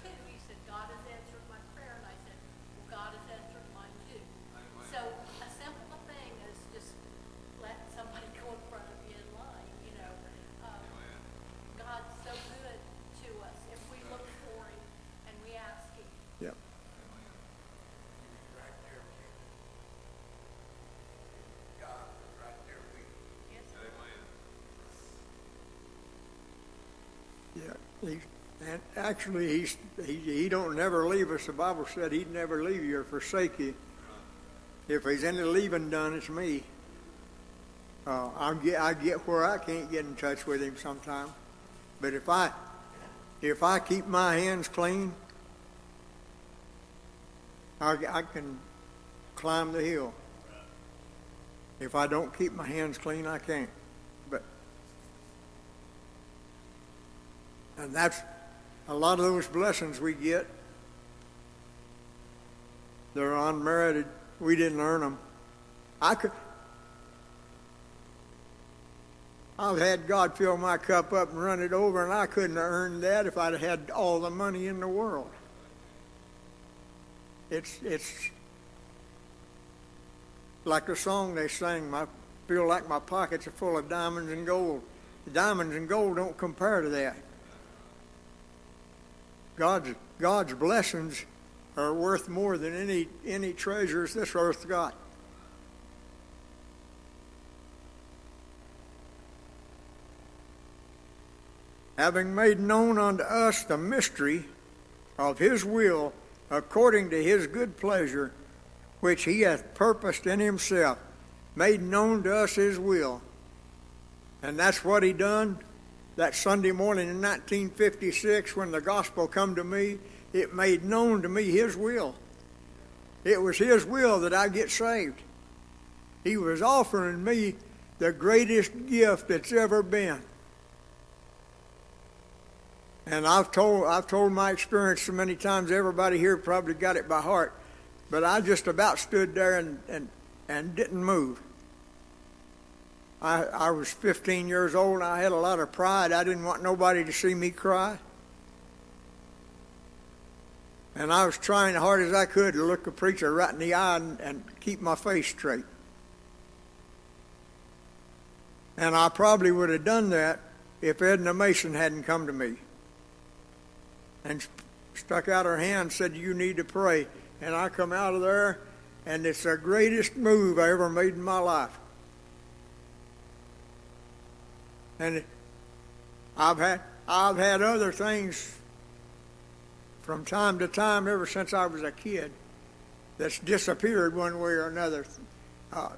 He, 28.01 28.19
and 28.67 28.79
actually, 28.95 29.47
he's, 29.47 29.77
he, 30.05 30.15
he 30.15 30.49
don't 30.49 30.75
never 30.75 31.07
leave 31.07 31.31
us. 31.31 31.45
The 31.45 31.53
Bible 31.53 31.85
said 31.85 32.11
he'd 32.11 32.31
never 32.31 32.63
leave 32.63 32.83
you 32.83 32.99
or 32.99 33.03
forsake 33.03 33.59
you. 33.59 33.73
If 34.87 35.03
there's 35.03 35.23
any 35.23 35.41
leaving 35.41 35.89
done, 35.89 36.13
it's 36.13 36.29
me. 36.29 36.63
Uh, 38.05 38.29
I 38.37 38.53
get 38.55 38.81
I 38.81 38.93
get 38.95 39.27
where 39.27 39.45
I 39.45 39.59
can't 39.59 39.91
get 39.91 40.05
in 40.05 40.15
touch 40.15 40.47
with 40.47 40.61
him 40.61 40.75
sometimes, 40.75 41.29
but 41.99 42.15
if 42.15 42.27
I 42.27 42.51
if 43.41 43.61
I 43.61 43.79
keep 43.79 44.07
my 44.07 44.35
hands 44.35 44.67
clean, 44.67 45.13
I, 47.79 47.97
I 48.09 48.21
can 48.21 48.57
climb 49.35 49.71
the 49.71 49.81
hill. 49.81 50.13
If 51.79 51.95
I 51.95 52.05
don't 52.05 52.35
keep 52.37 52.53
my 52.53 52.67
hands 52.67 52.99
clean, 52.99 53.25
I 53.25 53.39
can't. 53.39 53.69
But 54.29 54.43
and 57.91 57.97
that's 57.97 58.21
a 58.87 58.93
lot 58.93 59.19
of 59.19 59.25
those 59.25 59.47
blessings 59.47 59.99
we 59.99 60.13
get. 60.13 60.47
They're 63.13 63.35
unmerited. 63.35 64.05
We 64.39 64.55
didn't 64.55 64.79
earn 64.79 65.01
them. 65.01 65.17
I 66.01 66.15
could. 66.15 66.31
I've 69.59 69.77
had 69.77 70.07
God 70.07 70.37
fill 70.37 70.55
my 70.55 70.77
cup 70.77 71.11
up 71.11 71.31
and 71.31 71.43
run 71.43 71.61
it 71.61 71.73
over, 71.73 72.05
and 72.05 72.13
I 72.13 72.27
couldn't 72.27 72.55
have 72.55 72.63
earned 72.63 73.03
that 73.03 73.25
if 73.25 73.37
I'd 73.37 73.55
had 73.55 73.91
all 73.93 74.21
the 74.21 74.29
money 74.29 74.67
in 74.67 74.79
the 74.79 74.87
world. 74.87 75.29
It's 77.49 77.77
it's 77.83 78.29
like 80.63 80.85
the 80.85 80.95
song 80.95 81.35
they 81.35 81.49
sang. 81.49 81.93
I 81.93 82.05
feel 82.47 82.65
like 82.65 82.87
my 82.87 82.99
pockets 82.99 83.47
are 83.47 83.51
full 83.51 83.77
of 83.77 83.89
diamonds 83.89 84.31
and 84.31 84.47
gold. 84.47 84.81
The 85.25 85.31
diamonds 85.31 85.75
and 85.75 85.89
gold 85.89 86.15
don't 86.15 86.37
compare 86.37 86.79
to 86.79 86.87
that. 86.87 87.17
God's 89.55 89.95
God's 90.19 90.53
blessings 90.53 91.25
are 91.77 91.93
worth 91.93 92.29
more 92.29 92.57
than 92.57 92.75
any 92.75 93.07
any 93.25 93.53
treasures 93.53 94.13
this 94.13 94.35
earth 94.35 94.67
got. 94.67 94.95
having 102.01 102.33
made 102.33 102.59
known 102.59 102.97
unto 102.97 103.21
us 103.21 103.63
the 103.63 103.77
mystery 103.77 104.43
of 105.19 105.37
his 105.37 105.63
will 105.63 106.11
according 106.49 107.11
to 107.11 107.23
his 107.23 107.45
good 107.45 107.77
pleasure, 107.77 108.31
which 109.01 109.23
he 109.25 109.41
hath 109.41 109.75
purposed 109.75 110.25
in 110.25 110.39
himself, 110.39 110.97
made 111.55 111.79
known 111.79 112.23
to 112.23 112.35
us 112.35 112.55
his 112.55 112.79
will. 112.79 113.21
And 114.41 114.57
that's 114.57 114.83
what 114.83 115.03
he 115.03 115.13
done 115.13 115.59
that 116.21 116.35
Sunday 116.35 116.71
morning 116.71 117.09
in 117.09 117.19
1956 117.19 118.55
when 118.55 118.69
the 118.69 118.79
gospel 118.79 119.27
come 119.27 119.55
to 119.55 119.63
me. 119.63 119.97
It 120.33 120.53
made 120.53 120.83
known 120.83 121.23
to 121.23 121.29
me 121.29 121.49
his 121.49 121.75
will. 121.75 122.13
It 123.23 123.41
was 123.41 123.57
his 123.57 123.85
will 123.85 124.19
that 124.19 124.31
I 124.31 124.47
get 124.47 124.69
saved. 124.69 125.19
He 126.23 126.37
was 126.37 126.61
offering 126.61 127.23
me 127.23 127.55
the 127.97 128.11
greatest 128.11 128.71
gift 128.85 129.29
that's 129.29 129.51
ever 129.51 129.81
been. 129.81 130.21
And 133.07 133.25
I've 133.25 133.51
told 133.51 133.87
I've 133.87 134.05
told 134.05 134.31
my 134.31 134.51
experience 134.51 135.01
so 135.01 135.13
many 135.13 135.35
times. 135.35 135.71
Everybody 135.71 136.19
here 136.19 136.37
probably 136.37 136.75
got 136.75 136.97
it 136.97 137.09
by 137.09 137.21
heart, 137.21 137.51
but 138.11 138.23
I 138.23 138.41
just 138.41 138.67
about 138.67 138.99
stood 138.99 139.33
there 139.33 139.57
and 139.57 139.79
and, 139.89 140.07
and 140.47 140.75
didn't 140.75 141.03
move. 141.03 141.41
I 143.21 143.43
I 143.43 143.71
was 143.71 143.91
15 143.91 144.47
years 144.47 144.75
old. 144.75 144.95
and 144.95 145.03
I 145.03 145.21
had 145.21 145.31
a 145.31 145.37
lot 145.37 145.59
of 145.59 145.71
pride. 145.71 146.11
I 146.11 146.23
didn't 146.23 146.43
want 146.43 146.63
nobody 146.63 147.03
to 147.03 147.11
see 147.11 147.33
me 147.33 147.51
cry. 147.51 147.97
And 150.95 151.11
I 151.11 151.25
was 151.25 151.37
trying 151.37 151.75
as 151.75 151.81
hard 151.81 152.01
as 152.01 152.13
I 152.13 152.25
could 152.25 152.53
to 152.55 152.63
look 152.63 152.85
a 152.85 152.91
preacher 152.91 153.33
right 153.33 153.53
in 153.53 153.59
the 153.59 153.73
eye 153.73 153.95
and, 153.95 154.19
and 154.19 154.43
keep 154.59 154.81
my 154.81 154.95
face 154.95 155.27
straight. 155.27 155.63
And 158.77 158.95
I 158.95 159.09
probably 159.09 159.51
would 159.51 159.69
have 159.69 159.85
done 159.85 160.09
that 160.09 160.39
if 160.81 161.01
Edna 161.01 161.33
Mason 161.33 161.73
hadn't 161.73 162.03
come 162.03 162.27
to 162.27 162.33
me 162.33 162.55
and 164.23 164.45
stuck 164.93 165.27
out 165.27 165.45
her 165.45 165.57
hand 165.57 165.81
and 165.81 165.91
said, 165.91 166.15
You 166.15 166.33
need 166.33 166.57
to 166.57 166.63
pray. 166.63 167.07
And 167.41 167.55
I 167.55 167.69
come 167.69 167.91
out 167.91 168.13
of 168.13 168.21
there, 168.21 168.59
and 169.05 169.25
it's 169.25 169.43
the 169.43 169.57
greatest 169.57 170.15
move 170.15 170.59
I 170.59 170.69
ever 170.69 170.89
made 170.89 171.13
in 171.13 171.23
my 171.23 171.39
life. 171.39 171.77
And 175.01 175.23
I've 176.37 176.59
had 176.59 176.81
I've 177.07 177.37
had 177.37 177.63
other 177.63 177.91
things 177.91 178.55
from 180.03 180.23
time 180.25 180.59
to 180.59 180.67
time 180.67 181.07
ever 181.07 181.25
since 181.25 181.55
I 181.55 181.65
was 181.65 181.81
a 181.81 181.91
kid 181.91 182.31
that's 183.17 183.39
disappeared 183.39 184.15
one 184.15 184.39
way 184.39 184.51
or 184.51 184.67
another. 184.67 185.05
Uh, 185.73 185.89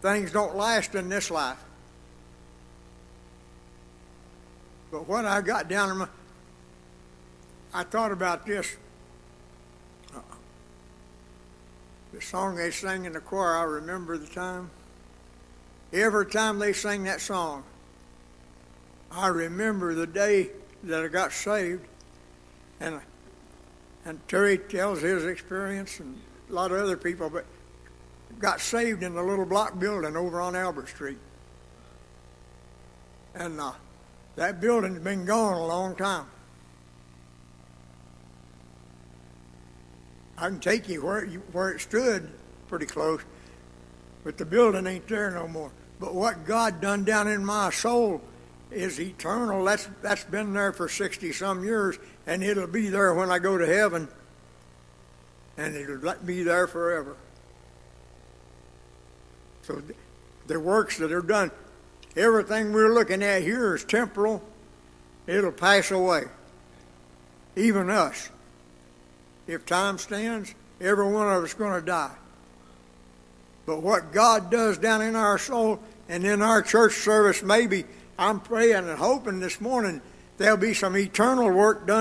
things 0.00 0.32
don't 0.32 0.56
last 0.56 0.96
in 0.96 1.08
this 1.08 1.30
life. 1.30 1.62
But 4.90 5.08
what 5.08 5.24
I 5.24 5.42
got 5.42 5.68
down 5.68 5.90
in 5.90 5.98
my 5.98 6.08
I 7.72 7.84
thought 7.84 8.10
about 8.10 8.44
this. 8.46 8.76
The 12.12 12.20
song 12.20 12.56
they 12.56 12.72
sang 12.72 13.04
in 13.04 13.12
the 13.12 13.20
choir, 13.20 13.56
I 13.56 13.62
remember 13.62 14.18
the 14.18 14.26
time. 14.26 14.70
Every 15.92 16.26
time 16.26 16.58
they 16.58 16.72
sang 16.72 17.04
that 17.04 17.20
song, 17.20 17.64
I 19.10 19.28
remember 19.28 19.94
the 19.94 20.06
day 20.06 20.50
that 20.84 21.04
I 21.04 21.08
got 21.08 21.32
saved. 21.32 21.86
And, 22.80 23.00
and 24.06 24.26
Terry 24.26 24.56
tells 24.56 25.02
his 25.02 25.26
experience 25.26 26.00
and 26.00 26.18
a 26.48 26.52
lot 26.52 26.72
of 26.72 26.78
other 26.78 26.96
people, 26.96 27.28
but 27.28 27.44
got 28.38 28.60
saved 28.60 29.02
in 29.02 29.14
the 29.14 29.22
little 29.22 29.44
block 29.44 29.78
building 29.78 30.16
over 30.16 30.40
on 30.40 30.56
Albert 30.56 30.88
Street. 30.88 31.18
And 33.34 33.60
uh, 33.60 33.72
that 34.36 34.60
building's 34.60 35.00
been 35.00 35.26
gone 35.26 35.54
a 35.54 35.66
long 35.66 35.94
time. 35.94 36.26
I 40.38 40.48
can 40.48 40.58
take 40.58 40.88
you 40.88 41.04
where, 41.04 41.24
you, 41.24 41.42
where 41.52 41.70
it 41.70 41.80
stood 41.80 42.30
pretty 42.68 42.86
close, 42.86 43.20
but 44.24 44.38
the 44.38 44.46
building 44.46 44.86
ain't 44.86 45.06
there 45.06 45.30
no 45.30 45.46
more. 45.46 45.70
But 46.02 46.14
what 46.14 46.44
God 46.44 46.80
done 46.80 47.04
down 47.04 47.28
in 47.28 47.44
my 47.44 47.70
soul 47.70 48.20
is 48.72 48.98
eternal. 48.98 49.64
That's 49.64 49.88
that's 50.02 50.24
been 50.24 50.52
there 50.52 50.72
for 50.72 50.88
sixty 50.88 51.32
some 51.32 51.62
years, 51.62 51.96
and 52.26 52.42
it'll 52.42 52.66
be 52.66 52.88
there 52.88 53.14
when 53.14 53.30
I 53.30 53.38
go 53.38 53.56
to 53.56 53.64
heaven, 53.64 54.08
and 55.56 55.76
it'll 55.76 55.98
let 55.98 56.24
me 56.24 56.42
there 56.42 56.66
forever. 56.66 57.16
So 59.62 59.80
the 60.48 60.58
works 60.58 60.98
that 60.98 61.12
are 61.12 61.22
done, 61.22 61.52
everything 62.16 62.72
we're 62.72 62.92
looking 62.92 63.22
at 63.22 63.42
here 63.42 63.76
is 63.76 63.84
temporal. 63.84 64.42
It'll 65.28 65.52
pass 65.52 65.92
away. 65.92 66.24
Even 67.54 67.90
us. 67.90 68.28
If 69.46 69.66
time 69.66 69.98
stands, 69.98 70.52
every 70.80 71.12
one 71.12 71.32
of 71.32 71.44
us 71.44 71.54
going 71.54 71.78
to 71.78 71.86
die. 71.86 72.16
But 73.66 73.82
what 73.82 74.12
God 74.12 74.50
does 74.50 74.78
down 74.78 75.02
in 75.02 75.14
our 75.14 75.38
soul 75.38 75.78
and 76.12 76.26
in 76.26 76.42
our 76.42 76.60
church 76.60 76.96
service, 76.96 77.42
maybe 77.42 77.86
I'm 78.18 78.38
praying 78.38 78.86
and 78.86 78.98
hoping 78.98 79.40
this 79.40 79.62
morning 79.62 80.02
there'll 80.36 80.58
be 80.58 80.74
some 80.74 80.94
eternal 80.94 81.50
work 81.50 81.86
done. 81.86 81.90